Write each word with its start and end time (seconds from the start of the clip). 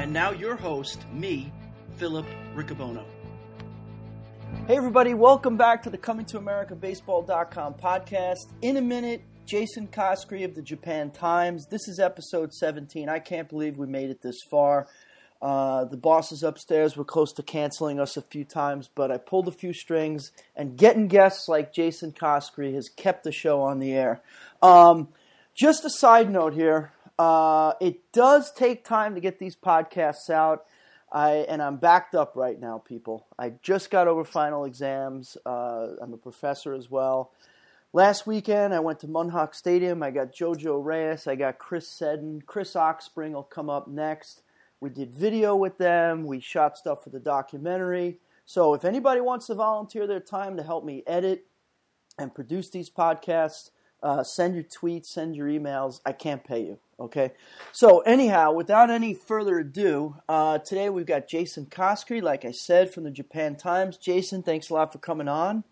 And 0.00 0.12
now 0.12 0.30
your 0.30 0.56
host, 0.56 1.04
me, 1.12 1.52
Philip 1.96 2.26
Riccobono. 2.54 3.04
Hey, 4.66 4.76
everybody, 4.76 5.14
welcome 5.14 5.56
back 5.56 5.82
to 5.82 5.90
the 5.90 5.98
Coming 5.98 6.26
to 6.26 6.38
America 6.38 6.74
Baseball.com 6.74 7.74
podcast. 7.74 8.48
In 8.62 8.76
a 8.76 8.82
minute, 8.82 9.22
Jason 9.44 9.86
Coskrey 9.88 10.44
of 10.44 10.54
the 10.54 10.62
Japan 10.62 11.10
Times. 11.10 11.66
This 11.66 11.86
is 11.88 12.00
episode 12.00 12.52
17. 12.52 13.08
I 13.08 13.18
can't 13.18 13.48
believe 13.48 13.78
we 13.78 13.86
made 13.86 14.10
it 14.10 14.22
this 14.22 14.42
far. 14.50 14.88
Uh, 15.40 15.84
the 15.84 15.96
bosses 15.96 16.42
upstairs 16.42 16.96
were 16.96 17.04
close 17.04 17.32
to 17.34 17.42
canceling 17.42 18.00
us 18.00 18.16
a 18.16 18.22
few 18.22 18.44
times, 18.44 18.88
but 18.94 19.10
I 19.10 19.18
pulled 19.18 19.48
a 19.48 19.52
few 19.52 19.72
strings, 19.72 20.32
and 20.56 20.76
getting 20.76 21.08
guests 21.08 21.48
like 21.48 21.72
Jason 21.72 22.12
Coskrey 22.12 22.74
has 22.74 22.88
kept 22.88 23.22
the 23.22 23.32
show 23.32 23.60
on 23.60 23.78
the 23.78 23.92
air. 23.92 24.22
Um, 24.62 25.08
just 25.56 25.84
a 25.84 25.90
side 25.90 26.30
note 26.30 26.54
here 26.54 26.92
uh, 27.18 27.72
it 27.80 28.12
does 28.12 28.52
take 28.52 28.84
time 28.84 29.14
to 29.14 29.20
get 29.20 29.38
these 29.38 29.56
podcasts 29.56 30.30
out. 30.30 30.64
I, 31.12 31.46
and 31.48 31.62
I'm 31.62 31.76
backed 31.76 32.14
up 32.14 32.32
right 32.34 32.60
now, 32.60 32.78
people. 32.78 33.26
I 33.38 33.54
just 33.62 33.90
got 33.90 34.08
over 34.08 34.24
final 34.24 34.64
exams. 34.64 35.36
Uh, 35.46 35.94
I'm 36.00 36.12
a 36.12 36.18
professor 36.18 36.74
as 36.74 36.90
well. 36.90 37.32
Last 37.92 38.26
weekend, 38.26 38.74
I 38.74 38.80
went 38.80 39.00
to 39.00 39.06
Munhak 39.06 39.54
Stadium. 39.54 40.02
I 40.02 40.10
got 40.10 40.34
JoJo 40.34 40.84
Reyes. 40.84 41.26
I 41.26 41.36
got 41.36 41.58
Chris 41.58 41.88
Seddon. 41.88 42.42
Chris 42.44 42.74
Oxspring 42.74 43.32
will 43.32 43.44
come 43.44 43.70
up 43.70 43.88
next. 43.88 44.42
We 44.80 44.90
did 44.90 45.14
video 45.14 45.56
with 45.56 45.78
them. 45.78 46.26
We 46.26 46.40
shot 46.40 46.76
stuff 46.76 47.04
for 47.04 47.10
the 47.10 47.20
documentary. 47.20 48.18
So 48.44 48.74
if 48.74 48.84
anybody 48.84 49.20
wants 49.20 49.46
to 49.46 49.54
volunteer 49.54 50.06
their 50.06 50.20
time 50.20 50.56
to 50.56 50.62
help 50.62 50.84
me 50.84 51.02
edit 51.06 51.46
and 52.18 52.34
produce 52.34 52.68
these 52.68 52.90
podcasts, 52.90 53.70
uh, 54.02 54.22
send 54.22 54.54
your 54.54 54.64
tweets, 54.64 55.06
send 55.06 55.36
your 55.36 55.48
emails. 55.48 56.00
I 56.04 56.12
can't 56.12 56.44
pay 56.44 56.60
you. 56.60 56.78
Okay. 56.98 57.32
So 57.72 58.00
anyhow, 58.00 58.52
without 58.52 58.90
any 58.90 59.14
further 59.14 59.58
ado, 59.58 60.16
uh, 60.28 60.58
today 60.58 60.88
we've 60.88 61.06
got 61.06 61.28
Jason 61.28 61.66
Coskrey, 61.66 62.22
like 62.22 62.44
I 62.44 62.52
said, 62.52 62.92
from 62.92 63.04
the 63.04 63.10
Japan 63.10 63.56
Times. 63.56 63.96
Jason, 63.96 64.42
thanks 64.42 64.70
a 64.70 64.74
lot 64.74 64.92
for 64.92 64.98
coming 64.98 65.28
on. 65.28 65.64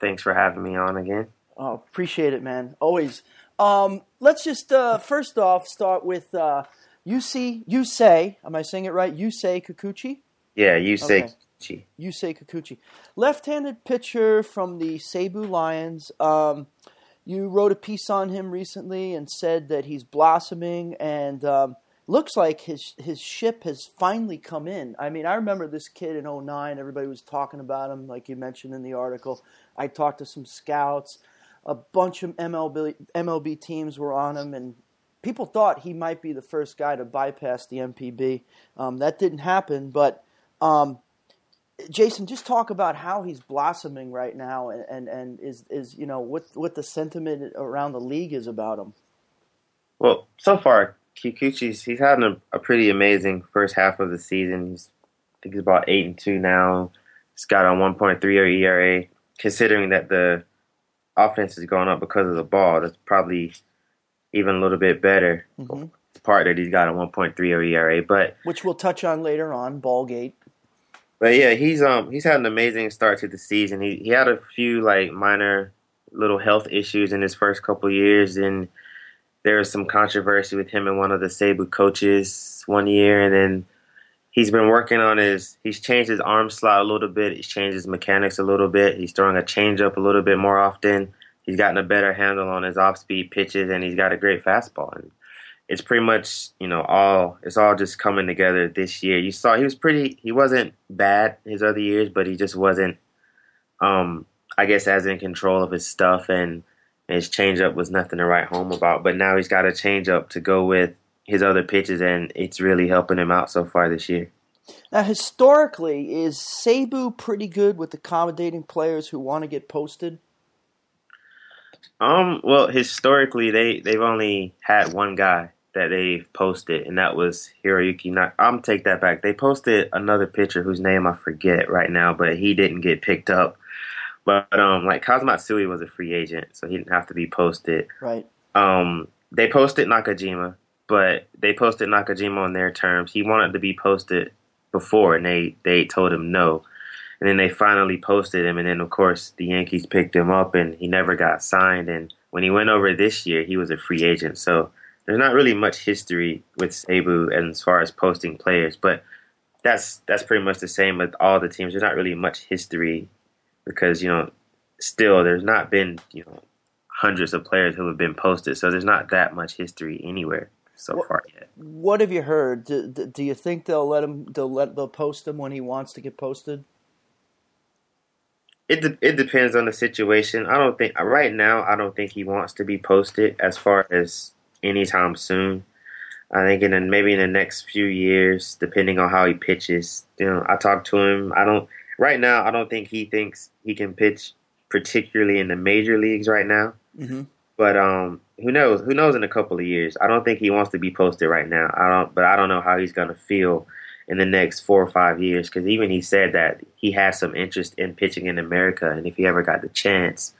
Thanks 0.00 0.22
for 0.22 0.34
having 0.34 0.62
me 0.62 0.76
on 0.76 0.96
again. 0.96 1.28
Oh, 1.56 1.74
appreciate 1.74 2.32
it, 2.32 2.42
man. 2.42 2.76
Always. 2.80 3.22
Um, 3.58 4.02
let's 4.20 4.44
just 4.44 4.72
uh, 4.72 4.98
first 4.98 5.38
off 5.38 5.66
start 5.66 6.04
with 6.04 6.32
uh, 6.34 6.64
you 7.04 7.20
see 7.20 7.64
you 7.66 7.84
say. 7.84 8.38
Am 8.44 8.54
I 8.54 8.62
saying 8.62 8.84
it 8.84 8.92
right? 8.92 9.12
You 9.12 9.30
say 9.30 9.60
Kikuchi. 9.60 10.20
Yeah, 10.54 10.76
you 10.76 10.96
say 10.96 11.24
Okay. 11.24 11.34
say 12.12 12.34
Kikuchi, 12.34 12.78
left-handed 13.16 13.84
pitcher 13.84 14.42
from 14.42 14.78
the 14.78 14.98
Seibu 14.98 15.48
Lions. 15.48 16.12
Um, 16.20 16.68
you 17.28 17.46
wrote 17.46 17.72
a 17.72 17.76
piece 17.76 18.08
on 18.08 18.30
him 18.30 18.50
recently 18.50 19.14
and 19.14 19.28
said 19.28 19.68
that 19.68 19.84
he's 19.84 20.02
blossoming 20.02 20.94
and 20.94 21.44
um, 21.44 21.76
looks 22.06 22.38
like 22.38 22.62
his 22.62 22.94
his 22.96 23.20
ship 23.20 23.64
has 23.64 23.90
finally 23.98 24.38
come 24.38 24.66
in. 24.66 24.96
I 24.98 25.10
mean, 25.10 25.26
I 25.26 25.34
remember 25.34 25.68
this 25.68 25.90
kid 25.90 26.16
in 26.16 26.24
09, 26.24 26.78
everybody 26.78 27.06
was 27.06 27.20
talking 27.20 27.60
about 27.60 27.90
him 27.90 28.06
like 28.06 28.30
you 28.30 28.36
mentioned 28.36 28.72
in 28.72 28.82
the 28.82 28.94
article. 28.94 29.44
I 29.76 29.88
talked 29.88 30.20
to 30.20 30.26
some 30.26 30.46
scouts, 30.46 31.18
a 31.66 31.74
bunch 31.74 32.22
of 32.22 32.34
MLB 32.36 32.94
MLB 33.14 33.60
teams 33.60 33.98
were 33.98 34.14
on 34.14 34.38
him 34.38 34.54
and 34.54 34.74
people 35.20 35.44
thought 35.44 35.80
he 35.80 35.92
might 35.92 36.22
be 36.22 36.32
the 36.32 36.40
first 36.40 36.78
guy 36.78 36.96
to 36.96 37.04
bypass 37.04 37.66
the 37.66 37.76
NPB. 37.76 38.44
Um, 38.78 38.96
that 39.00 39.18
didn't 39.18 39.40
happen, 39.40 39.90
but 39.90 40.24
um, 40.62 41.00
Jason, 41.90 42.26
just 42.26 42.46
talk 42.46 42.70
about 42.70 42.96
how 42.96 43.22
he's 43.22 43.40
blossoming 43.40 44.10
right 44.10 44.36
now, 44.36 44.70
and, 44.70 44.84
and, 44.90 45.08
and 45.08 45.40
is 45.40 45.64
is 45.70 45.94
you 45.96 46.06
know 46.06 46.20
what 46.20 46.44
what 46.54 46.74
the 46.74 46.82
sentiment 46.82 47.52
around 47.56 47.92
the 47.92 48.00
league 48.00 48.32
is 48.32 48.46
about 48.46 48.78
him. 48.78 48.94
Well, 49.98 50.28
so 50.38 50.58
far, 50.58 50.96
Kikuchi's 51.16 51.82
he's 51.82 51.98
had 51.98 52.22
a, 52.22 52.40
a 52.52 52.58
pretty 52.58 52.90
amazing 52.90 53.42
first 53.52 53.74
half 53.74 54.00
of 54.00 54.10
the 54.10 54.18
season. 54.18 54.70
He's, 54.70 54.90
I 55.04 55.36
think 55.42 55.54
he's 55.54 55.62
about 55.62 55.88
eight 55.88 56.06
and 56.06 56.18
two 56.18 56.38
now. 56.38 56.92
He's 57.34 57.44
got 57.44 57.64
a 57.64 57.70
1.30 57.70 58.24
ERA. 58.60 59.04
Considering 59.38 59.90
that 59.90 60.08
the 60.08 60.42
offense 61.16 61.56
is 61.58 61.64
going 61.66 61.88
up 61.88 62.00
because 62.00 62.26
of 62.26 62.34
the 62.34 62.42
ball, 62.42 62.80
that's 62.80 62.96
probably 63.04 63.52
even 64.32 64.56
a 64.56 64.60
little 64.60 64.78
bit 64.78 65.00
better. 65.00 65.46
Mhm. 65.60 65.90
The 66.14 66.20
part 66.22 66.46
that 66.46 66.58
he's 66.58 66.70
got 66.70 66.88
a 66.88 66.92
1.30 66.92 67.70
ERA, 67.70 68.02
but 68.02 68.36
which 68.44 68.64
we'll 68.64 68.74
touch 68.74 69.04
on 69.04 69.22
later 69.22 69.52
on. 69.52 69.80
Ballgate. 69.80 70.32
But 71.20 71.34
yeah, 71.34 71.54
he's 71.54 71.82
um 71.82 72.10
he's 72.10 72.24
had 72.24 72.36
an 72.40 72.46
amazing 72.46 72.90
start 72.90 73.18
to 73.20 73.28
the 73.28 73.38
season. 73.38 73.80
He 73.80 73.96
he 73.96 74.10
had 74.10 74.28
a 74.28 74.40
few 74.54 74.82
like 74.82 75.10
minor 75.10 75.72
little 76.12 76.38
health 76.38 76.68
issues 76.70 77.12
in 77.12 77.22
his 77.22 77.34
first 77.34 77.62
couple 77.62 77.90
years, 77.90 78.36
and 78.36 78.68
there 79.44 79.58
was 79.58 79.70
some 79.70 79.86
controversy 79.86 80.56
with 80.56 80.68
him 80.68 80.86
and 80.86 80.98
one 80.98 81.12
of 81.12 81.20
the 81.20 81.26
Seibu 81.26 81.70
coaches 81.70 82.62
one 82.66 82.86
year, 82.86 83.22
and 83.22 83.34
then 83.34 83.66
he's 84.30 84.50
been 84.50 84.68
working 84.68 85.00
on 85.00 85.18
his 85.18 85.58
he's 85.64 85.80
changed 85.80 86.10
his 86.10 86.20
arm 86.20 86.50
slot 86.50 86.80
a 86.80 86.84
little 86.84 87.08
bit, 87.08 87.36
he's 87.36 87.48
changed 87.48 87.74
his 87.74 87.86
mechanics 87.86 88.38
a 88.38 88.44
little 88.44 88.68
bit, 88.68 88.98
he's 88.98 89.12
throwing 89.12 89.36
a 89.36 89.42
changeup 89.42 89.96
a 89.96 90.00
little 90.00 90.22
bit 90.22 90.38
more 90.38 90.58
often. 90.58 91.12
He's 91.42 91.56
gotten 91.56 91.78
a 91.78 91.82
better 91.82 92.12
handle 92.12 92.48
on 92.50 92.62
his 92.62 92.76
off 92.76 92.98
speed 92.98 93.30
pitches, 93.30 93.70
and 93.70 93.82
he's 93.82 93.94
got 93.94 94.12
a 94.12 94.18
great 94.18 94.44
fastball. 94.44 94.94
And 94.94 95.10
it's 95.68 95.82
pretty 95.82 96.04
much 96.04 96.48
you 96.58 96.66
know 96.66 96.82
all 96.82 97.38
it's 97.42 97.56
all 97.56 97.76
just 97.76 97.98
coming 97.98 98.26
together 98.26 98.68
this 98.68 99.02
year. 99.02 99.18
You 99.18 99.30
saw 99.30 99.56
he 99.56 99.64
was 99.64 99.74
pretty 99.74 100.18
he 100.22 100.32
wasn't 100.32 100.74
bad 100.88 101.36
his 101.44 101.62
other 101.62 101.80
years, 101.80 102.08
but 102.08 102.26
he 102.26 102.36
just 102.36 102.56
wasn't 102.56 102.96
um 103.80 104.24
I 104.56 104.66
guess 104.66 104.88
as 104.88 105.06
in 105.06 105.18
control 105.18 105.62
of 105.62 105.70
his 105.70 105.86
stuff 105.86 106.28
and 106.28 106.62
his 107.06 107.28
changeup 107.28 107.74
was 107.74 107.90
nothing 107.90 108.18
to 108.18 108.24
write 108.24 108.48
home 108.48 108.72
about. 108.72 109.02
But 109.02 109.16
now 109.16 109.36
he's 109.36 109.48
got 109.48 109.66
a 109.66 109.70
changeup 109.70 110.30
to 110.30 110.40
go 110.40 110.64
with 110.64 110.94
his 111.24 111.42
other 111.42 111.62
pitches 111.62 112.00
and 112.00 112.32
it's 112.34 112.60
really 112.60 112.88
helping 112.88 113.18
him 113.18 113.30
out 113.30 113.50
so 113.50 113.64
far 113.64 113.88
this 113.88 114.08
year. 114.08 114.30
Now, 114.92 115.02
historically, 115.02 116.22
is 116.22 116.38
Seibu 116.38 117.16
pretty 117.16 117.46
good 117.46 117.78
with 117.78 117.94
accommodating 117.94 118.62
players 118.62 119.08
who 119.08 119.18
want 119.18 119.42
to 119.42 119.48
get 119.48 119.68
posted? 119.68 120.18
Um 122.00 122.40
well 122.42 122.68
historically 122.68 123.50
they 123.50 123.80
they've 123.80 124.00
only 124.00 124.54
had 124.60 124.92
one 124.92 125.14
guy 125.14 125.50
that 125.78 125.88
they've 125.88 126.26
posted 126.32 126.86
and 126.86 126.98
that 126.98 127.14
was 127.14 127.50
Hiroyuki 127.64 128.12
Nak 128.12 128.34
I'm 128.38 128.60
take 128.60 128.84
that 128.84 129.00
back. 129.00 129.22
They 129.22 129.32
posted 129.32 129.88
another 129.92 130.26
pitcher 130.26 130.62
whose 130.62 130.80
name 130.80 131.06
I 131.06 131.14
forget 131.14 131.70
right 131.70 131.90
now, 131.90 132.12
but 132.12 132.36
he 132.36 132.54
didn't 132.54 132.80
get 132.80 133.00
picked 133.00 133.30
up. 133.30 133.58
But 134.24 134.58
um 134.58 134.84
like 134.84 135.04
Kaz 135.04 135.22
Matsui 135.22 135.66
was 135.66 135.80
a 135.80 135.86
free 135.86 136.14
agent, 136.14 136.48
so 136.52 136.66
he 136.66 136.76
didn't 136.76 136.92
have 136.92 137.06
to 137.06 137.14
be 137.14 137.28
posted. 137.28 137.86
Right. 138.00 138.26
Um 138.56 139.06
they 139.30 139.48
posted 139.48 139.86
Nakajima, 139.86 140.56
but 140.88 141.28
they 141.38 141.52
posted 141.52 141.88
Nakajima 141.88 142.38
on 142.38 142.54
their 142.54 142.72
terms. 142.72 143.12
He 143.12 143.22
wanted 143.22 143.52
to 143.52 143.60
be 143.60 143.78
posted 143.80 144.32
before 144.72 145.14
and 145.14 145.24
they 145.24 145.56
they 145.62 145.84
told 145.84 146.12
him 146.12 146.32
no. 146.32 146.64
And 147.20 147.28
then 147.28 147.36
they 147.36 147.48
finally 147.48 147.98
posted 147.98 148.44
him 148.44 148.58
and 148.58 148.66
then 148.66 148.80
of 148.80 148.90
course 148.90 149.32
the 149.36 149.46
Yankees 149.46 149.86
picked 149.86 150.16
him 150.16 150.30
up 150.30 150.56
and 150.56 150.74
he 150.74 150.88
never 150.88 151.14
got 151.14 151.44
signed 151.44 151.88
and 151.88 152.12
when 152.30 152.42
he 152.42 152.50
went 152.50 152.68
over 152.68 152.92
this 152.94 153.26
year 153.26 153.44
he 153.44 153.56
was 153.56 153.70
a 153.70 153.76
free 153.76 154.02
agent. 154.02 154.38
So 154.38 154.70
there's 155.08 155.18
not 155.18 155.32
really 155.32 155.54
much 155.54 155.78
history 155.78 156.42
with 156.58 156.70
Seibu 156.70 157.32
as 157.32 157.62
far 157.62 157.80
as 157.80 157.90
posting 157.90 158.36
players, 158.36 158.76
but 158.76 159.02
that's 159.64 160.02
that's 160.06 160.22
pretty 160.22 160.44
much 160.44 160.58
the 160.58 160.68
same 160.68 160.98
with 160.98 161.14
all 161.18 161.40
the 161.40 161.48
teams. 161.48 161.72
There's 161.72 161.82
not 161.82 161.94
really 161.94 162.14
much 162.14 162.40
history 162.40 163.08
because 163.64 164.02
you 164.02 164.10
know 164.10 164.30
still 164.80 165.24
there's 165.24 165.42
not 165.42 165.70
been 165.70 165.98
you 166.12 166.24
know 166.26 166.42
hundreds 166.88 167.32
of 167.32 167.42
players 167.42 167.74
who 167.74 167.86
have 167.86 167.96
been 167.96 168.12
posted, 168.12 168.58
so 168.58 168.70
there's 168.70 168.84
not 168.84 169.08
that 169.08 169.34
much 169.34 169.54
history 169.56 169.98
anywhere 170.04 170.50
so 170.76 170.96
Well- 170.96 171.06
far 171.08 171.22
yet. 171.34 171.48
What 171.56 172.02
have 172.02 172.12
you 172.12 172.20
heard? 172.20 172.64
Do, 172.64 172.86
do, 172.86 173.06
do 173.06 173.24
you 173.24 173.32
think 173.34 173.64
they'll 173.64 173.88
let 173.88 174.04
him? 174.04 174.26
They'll 174.26 174.52
let 174.52 174.76
they'll 174.76 174.88
post 174.88 175.26
him 175.26 175.38
when 175.38 175.52
he 175.52 175.62
wants 175.62 175.94
to 175.94 176.02
get 176.02 176.18
posted? 176.18 176.64
It 178.68 178.82
de- 178.82 178.98
it 179.00 179.16
depends 179.16 179.56
on 179.56 179.64
the 179.64 179.72
situation. 179.72 180.44
I 180.44 180.58
don't 180.58 180.76
think 180.76 181.00
right 181.00 181.32
now. 181.32 181.62
I 181.62 181.76
don't 181.76 181.96
think 181.96 182.12
he 182.12 182.24
wants 182.24 182.52
to 182.54 182.64
be 182.64 182.76
posted 182.76 183.36
as 183.40 183.56
far 183.56 183.86
as 183.90 184.32
anytime 184.62 185.16
soon. 185.16 185.64
I 186.30 186.44
think 186.44 186.62
in 186.62 186.72
the, 186.72 186.80
maybe 186.80 187.12
in 187.12 187.18
the 187.18 187.26
next 187.26 187.70
few 187.70 187.86
years, 187.86 188.56
depending 188.60 188.98
on 188.98 189.08
how 189.08 189.26
he 189.26 189.34
pitches. 189.34 190.04
You 190.18 190.26
know, 190.26 190.46
I 190.48 190.56
talked 190.56 190.86
to 190.88 190.98
him. 190.98 191.32
I 191.34 191.44
don't 191.44 191.68
right 191.98 192.20
now. 192.20 192.44
I 192.44 192.50
don't 192.50 192.68
think 192.68 192.88
he 192.88 193.06
thinks 193.06 193.50
he 193.64 193.74
can 193.74 193.94
pitch 193.94 194.32
particularly 194.70 195.38
in 195.40 195.48
the 195.48 195.56
major 195.56 195.98
leagues 195.98 196.28
right 196.28 196.46
now. 196.46 196.74
Mm-hmm. 196.98 197.22
But 197.56 197.76
um, 197.76 198.20
who 198.38 198.52
knows? 198.52 198.80
Who 198.82 198.94
knows 198.94 199.14
in 199.14 199.24
a 199.24 199.28
couple 199.28 199.58
of 199.58 199.66
years? 199.66 199.96
I 200.00 200.06
don't 200.06 200.24
think 200.24 200.38
he 200.38 200.50
wants 200.50 200.70
to 200.72 200.78
be 200.78 200.92
posted 200.92 201.28
right 201.28 201.48
now. 201.48 201.70
I 201.74 201.88
don't, 201.88 202.14
but 202.14 202.24
I 202.24 202.36
don't 202.36 202.48
know 202.48 202.60
how 202.60 202.78
he's 202.78 202.92
gonna 202.92 203.14
feel 203.14 203.66
in 204.06 204.18
the 204.18 204.26
next 204.26 204.60
four 204.60 204.80
or 204.80 204.90
five 204.90 205.20
years. 205.20 205.48
Because 205.48 205.66
even 205.66 205.90
he 205.90 206.00
said 206.00 206.32
that 206.34 206.60
he 206.76 206.92
has 206.92 207.18
some 207.18 207.34
interest 207.34 207.74
in 207.76 207.94
pitching 207.94 208.26
in 208.26 208.38
America, 208.38 208.90
and 208.90 209.06
if 209.06 209.16
he 209.16 209.26
ever 209.26 209.42
got 209.42 209.62
the 209.62 209.68
chance, 209.70 210.34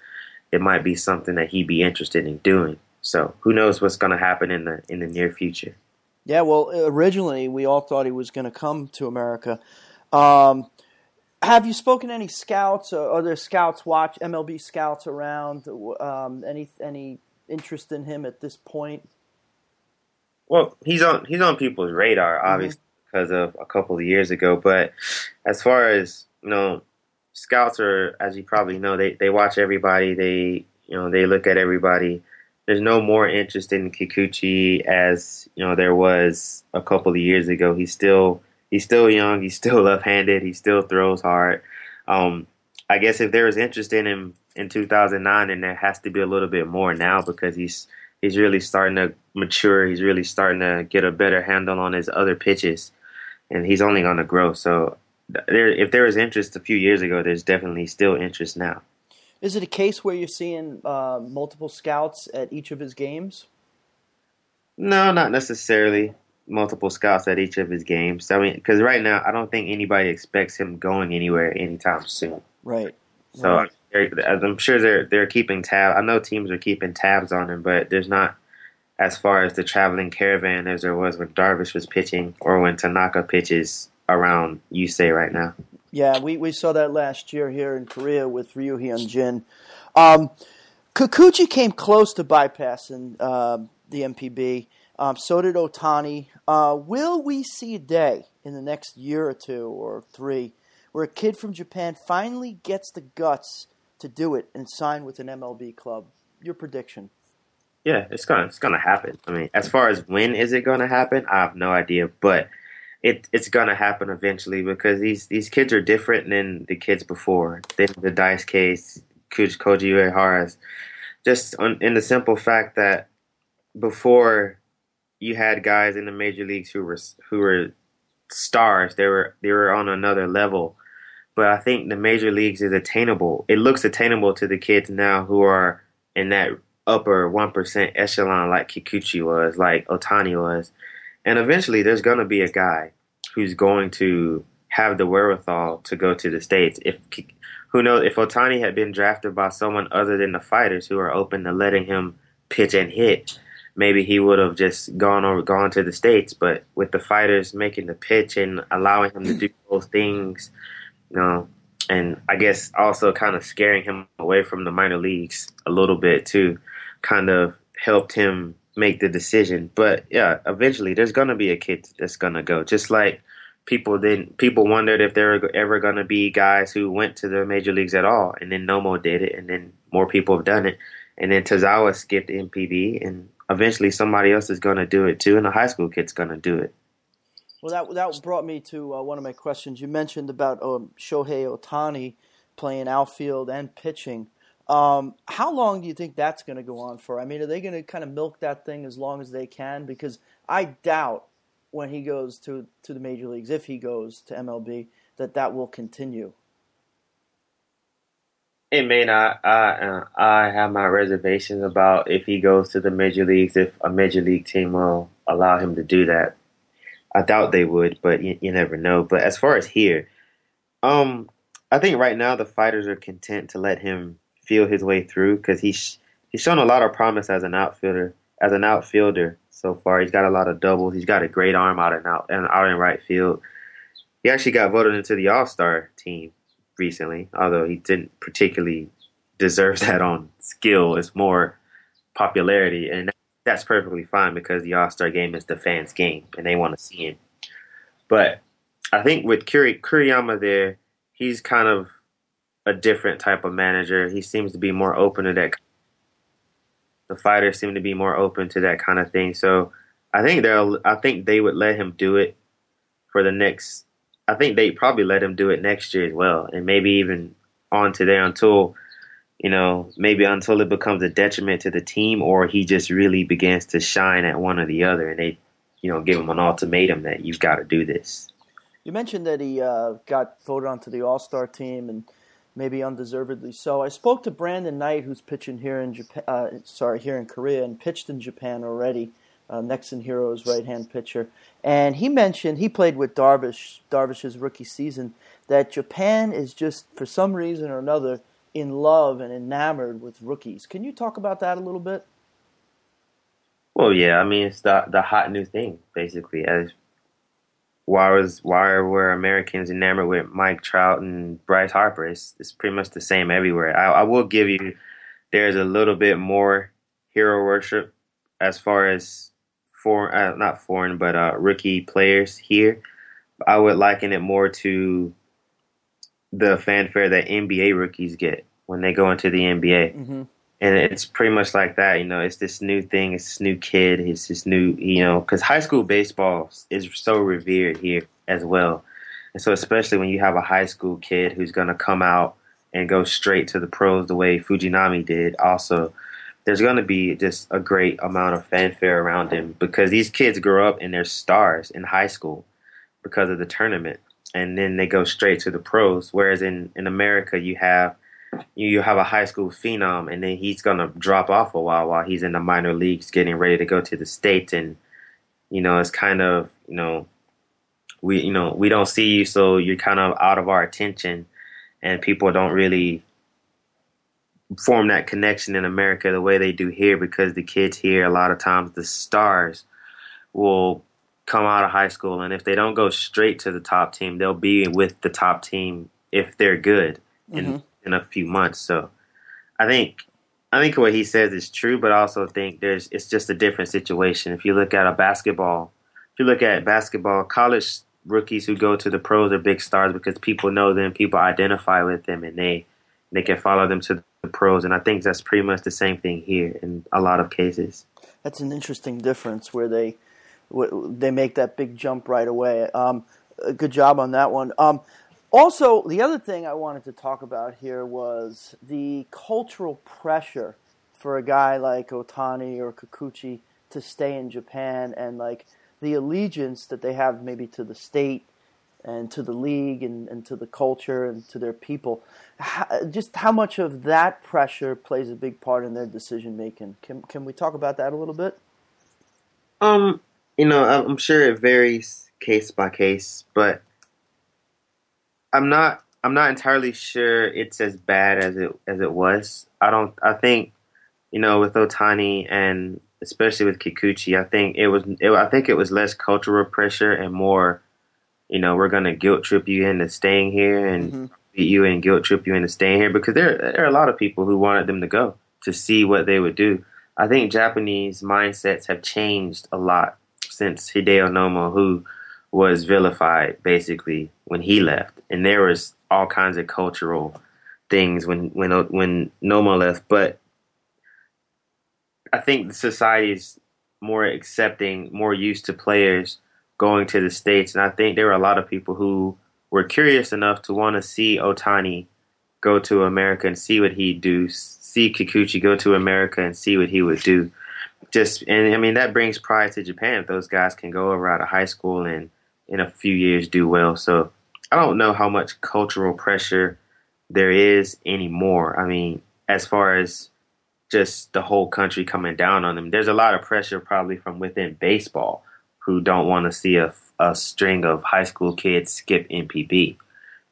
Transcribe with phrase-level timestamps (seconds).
[0.53, 2.79] it might be something that he'd be interested in doing.
[3.01, 5.77] So who knows what's gonna happen in the in the near future?
[6.29, 9.59] Yeah, well, originally we all thought he was going to come to America.
[10.13, 10.71] Um,
[11.43, 12.93] have you spoken to any scouts?
[12.93, 15.67] Or are there scouts watch MLB scouts around?
[15.99, 17.19] Um, any any
[17.49, 19.09] interest in him at this point?
[20.49, 23.19] Well, he's on he's on people's radar, obviously, mm-hmm.
[23.19, 24.57] because of a couple of years ago.
[24.57, 24.93] But
[25.47, 26.83] as far as you know,
[27.33, 30.13] scouts are, as you probably know, they they watch everybody.
[30.13, 32.23] They you know they look at everybody.
[32.69, 37.49] There's no more interest in Kikuchi as you know there was a couple of years
[37.49, 37.75] ago.
[37.75, 39.41] He's still he's still young.
[39.41, 40.43] He's still left-handed.
[40.43, 41.63] He still throws hard.
[42.07, 42.47] Um,
[42.91, 46.21] I guess if there was interest in him in 2009, then there has to be
[46.21, 47.87] a little bit more now because he's
[48.21, 49.87] he's really starting to mature.
[49.87, 52.93] He's really starting to get a better handle on his other pitches,
[53.51, 54.53] and he's only going to grow.
[54.53, 54.99] So,
[55.31, 58.83] there, if there was interest a few years ago, there's definitely still interest now.
[59.41, 63.47] Is it a case where you're seeing uh, multiple scouts at each of his games?
[64.77, 66.15] No, not necessarily
[66.49, 68.31] multiple scouts at each of his games.
[68.31, 72.41] I mean, because right now, I don't think anybody expects him going anywhere anytime soon.
[72.65, 72.95] Right.
[73.35, 73.71] So right.
[73.95, 75.97] I'm sure they're they're keeping tab.
[75.97, 78.37] I know teams are keeping tabs on him, but there's not
[78.99, 82.77] as far as the traveling caravan as there was when Darvish was pitching or when
[82.77, 85.55] Tanaka pitches around you say right now.
[85.91, 89.45] Yeah, we, we saw that last year here in Korea with Ryu Hyun Jin.
[89.95, 90.31] Um,
[90.95, 93.59] Kikuchi came close to bypassing uh,
[93.89, 94.67] the NPB.
[94.99, 96.27] Um, so did Otani.
[96.47, 100.53] Uh, will we see a day in the next year or two or three
[100.93, 103.67] where a kid from Japan finally gets the guts
[104.01, 106.07] to do it and sign with an MLB club.
[106.43, 107.11] Your prediction?
[107.85, 109.19] Yeah, it's gonna it's gonna happen.
[109.27, 112.49] I mean, as far as when is it gonna happen, I have no idea, but
[113.03, 117.63] it it's gonna happen eventually because these these kids are different than the kids before.
[117.77, 120.57] Than the Dice-Ks, Koji Uehara's.
[121.25, 123.09] Just on, in the simple fact that
[123.79, 124.59] before
[125.21, 126.99] you had guys in the major leagues who were
[127.29, 127.75] who were
[128.31, 130.77] stars, they were they were on another level
[131.39, 133.45] but I think the major leagues is attainable.
[133.47, 135.81] It looks attainable to the kids now who are
[136.17, 136.51] in that
[136.85, 140.73] upper 1% echelon like Kikuchi was, like Otani was.
[141.25, 142.93] And eventually there's going to be a guy
[143.35, 146.79] who's going to have the wherewithal to go to the States.
[146.85, 146.97] If
[147.69, 151.13] who knows if Ohtani had been drafted by someone other than the fighters who are
[151.13, 152.19] open to letting him
[152.49, 153.39] pitch and hit,
[153.77, 156.33] maybe he would have just gone or gone to the States.
[156.33, 160.51] But with the fighters making the pitch and allowing him to do those things
[161.11, 161.49] you know,
[161.89, 165.97] and I guess also kind of scaring him away from the minor leagues a little
[165.97, 166.59] bit too,
[167.03, 169.71] kind of helped him make the decision.
[169.75, 172.65] But yeah, eventually there's gonna be a kid that's gonna go.
[172.65, 173.21] Just like
[173.67, 177.45] people didn't, people wondered if there were ever gonna be guys who went to the
[177.45, 180.67] major leagues at all, and then Nomo did it, and then more people have done
[180.67, 180.79] it,
[181.19, 185.47] and then Tazawa skipped NPB, and eventually somebody else is gonna do it too, and
[185.47, 186.75] a high school kid's gonna do it.
[187.61, 189.81] Well, that that brought me to uh, one of my questions.
[189.81, 192.15] You mentioned about um, Shohei Ohtani
[192.57, 194.29] playing outfield and pitching.
[194.69, 197.21] Um, how long do you think that's going to go on for?
[197.21, 199.47] I mean, are they going to kind of milk that thing as long as they
[199.47, 199.87] can?
[199.87, 200.19] Because
[200.49, 201.25] I doubt
[201.71, 205.55] when he goes to to the major leagues, if he goes to MLB, that that
[205.55, 206.33] will continue.
[208.71, 209.41] It may not.
[209.45, 213.73] I uh, I have my reservations about if he goes to the major leagues, if
[213.81, 216.37] a major league team will allow him to do that.
[217.15, 219.03] I doubt they would, but you, you never know.
[219.03, 220.09] But as far as here,
[220.83, 221.31] um,
[221.71, 224.19] I think right now the fighters are content to let him
[224.49, 225.99] feel his way through because he's
[226.31, 228.15] he's shown a lot of promise as an outfielder.
[228.41, 230.95] As an outfielder so far, he's got a lot of doubles.
[230.95, 233.43] He's got a great arm out and out and out in right field.
[234.23, 236.33] He actually got voted into the All Star team
[236.79, 238.89] recently, although he didn't particularly
[239.39, 240.97] deserve that on skill.
[240.97, 241.59] It's more
[242.15, 243.11] popularity, and
[243.45, 246.77] that's perfectly fine because the All Star game is the fans' game and they want
[246.77, 247.17] to see him.
[248.09, 248.41] But
[248.93, 250.79] I think with Kuri, Kuriyama there,
[251.13, 251.89] he's kind of
[252.69, 254.09] a different type of manager.
[254.09, 255.55] He seems to be more open to that.
[257.09, 259.35] The fighters seem to be more open to that kind of thing.
[259.35, 259.73] So
[260.13, 260.79] I think they'll.
[260.85, 262.37] I think they would let him do it
[263.11, 263.87] for the next.
[264.27, 267.35] I think they probably let him do it next year as well, and maybe even
[267.73, 268.77] on to there until
[269.39, 273.23] you know, maybe until it becomes a detriment to the team or he just really
[273.25, 275.39] begins to shine at one or the other and they,
[275.81, 278.33] you know, give him an ultimatum that you've got to do this.
[278.83, 282.05] You mentioned that he uh, got voted onto the All Star team and
[282.59, 283.83] maybe undeservedly so.
[283.83, 287.65] I spoke to Brandon Knight, who's pitching here in Japan, uh, sorry, here in Korea
[287.65, 289.13] and pitched in Japan already.
[289.51, 291.27] Uh, Nexen Heroes right hand pitcher,
[291.65, 295.15] and he mentioned he played with Darvish, Darvish's rookie season.
[295.47, 298.21] That Japan is just for some reason or another
[298.53, 300.67] in love and enamored with rookies.
[300.67, 302.05] Can you talk about that a little bit?
[303.75, 306.45] Well, yeah, I mean it's the the hot new thing basically.
[306.45, 306.73] As
[307.89, 312.07] why was why were Americans enamored with Mike Trout and Bryce Harper?
[312.07, 313.75] It's it's pretty much the same everywhere.
[313.75, 314.77] I, I will give you
[315.33, 316.71] there's a little bit more
[317.09, 317.95] hero worship
[318.43, 319.31] as far as
[319.73, 322.83] foreign, uh, not foreign, but uh, rookie players here.
[323.47, 325.15] I would liken it more to
[326.31, 329.97] the fanfare that NBA rookies get when they go into the NBA.
[329.97, 330.23] Mm-hmm.
[330.61, 332.21] And it's pretty much like that, you know.
[332.21, 333.13] It's this new thing.
[333.13, 334.01] It's this new kid.
[334.01, 338.83] It's this new, you know, because high school baseball is so revered here as well.
[339.35, 342.35] And so, especially when you have a high school kid who's going to come out
[342.73, 345.93] and go straight to the pros the way Fujinami did, also,
[346.45, 350.39] there's going to be just a great amount of fanfare around him because these kids
[350.39, 352.45] grow up and they're stars in high school
[353.03, 354.01] because of the tournament,
[354.35, 356.13] and then they go straight to the pros.
[356.13, 357.95] Whereas in in America, you have
[358.55, 362.05] you have a high school phenom, and then he's gonna drop off a while while
[362.05, 364.77] he's in the minor leagues, getting ready to go to the states, and
[365.51, 367.07] you know it's kind of you know
[368.03, 371.27] we you know we don't see you, so you're kind of out of our attention,
[371.83, 373.03] and people don't really
[374.57, 378.11] form that connection in America the way they do here because the kids here a
[378.11, 379.65] lot of times the stars
[380.33, 380.83] will
[381.27, 382.23] come out of high school.
[382.23, 385.43] And if they don't go straight to the top team they'll be with the top
[385.43, 387.01] team if they're good.
[387.33, 387.57] In Mm-hmm.
[387.89, 388.91] In a few months so
[389.59, 390.03] I think
[390.53, 393.35] I think what he says is true but I also think there's it's just a
[393.35, 395.73] different situation if you look at a basketball
[396.13, 399.93] if you look at basketball college rookies who go to the pros are big stars
[399.93, 402.65] because people know them people identify with them and they
[403.11, 405.99] they can follow them to the pros and I think that's pretty much the same
[405.99, 407.85] thing here in a lot of cases
[408.23, 409.97] That's an interesting difference where they
[410.51, 412.71] they make that big jump right away.
[412.71, 413.05] Um,
[413.57, 414.53] good job on that one.
[414.59, 414.81] Um,
[415.31, 420.57] also, the other thing I wanted to talk about here was the cultural pressure
[420.95, 425.47] for a guy like Otani or Kikuchi to stay in Japan and like
[425.81, 428.25] the allegiance that they have maybe to the state
[428.85, 432.03] and to the league and, and to the culture and to their people.
[432.39, 436.77] How, just how much of that pressure plays a big part in their decision making.
[436.83, 438.39] Can can we talk about that a little bit?
[439.61, 440.01] Um,
[440.37, 443.63] you know, I'm sure it varies case by case, but
[445.33, 449.47] I'm not I'm not entirely sure it's as bad as it as it was.
[449.61, 450.53] I don't I think
[451.11, 455.49] you know with Otani and especially with Kikuchi, I think it was it, I think
[455.49, 457.61] it was less cultural pressure and more
[458.29, 461.11] you know, we're going to guilt trip you into staying here and Mhm.
[461.35, 463.89] beat you and guilt trip you into staying here because there there are a lot
[463.89, 466.65] of people who wanted them to go to see what they would do.
[466.97, 469.97] I think Japanese mindsets have changed a lot
[470.29, 471.85] since Hideo Nomo, who
[472.33, 477.21] was vilified basically when he left, and there was all kinds of cultural
[477.71, 479.85] things when when uh, when Nomo left.
[479.89, 480.19] But
[482.13, 483.39] I think society is
[483.81, 486.19] more accepting, more used to players
[486.59, 489.17] going to the states, and I think there were a lot of people who
[489.51, 491.87] were curious enough to want to see Otani
[492.41, 496.57] go to America and see what he'd do, see Kikuchi go to America and see
[496.57, 497.31] what he would do.
[497.91, 501.09] Just and I mean that brings pride to Japan if those guys can go over
[501.09, 502.11] out of high school and
[502.49, 503.77] in a few years do well.
[503.77, 504.11] So
[504.51, 506.59] I don't know how much cultural pressure
[507.11, 508.59] there is anymore.
[508.59, 510.11] I mean, as far as
[510.71, 514.19] just the whole country coming down on them, there's a lot of pressure probably from
[514.19, 515.25] within baseball
[515.59, 519.77] who don't want to see a, a string of high school kids skip NPB.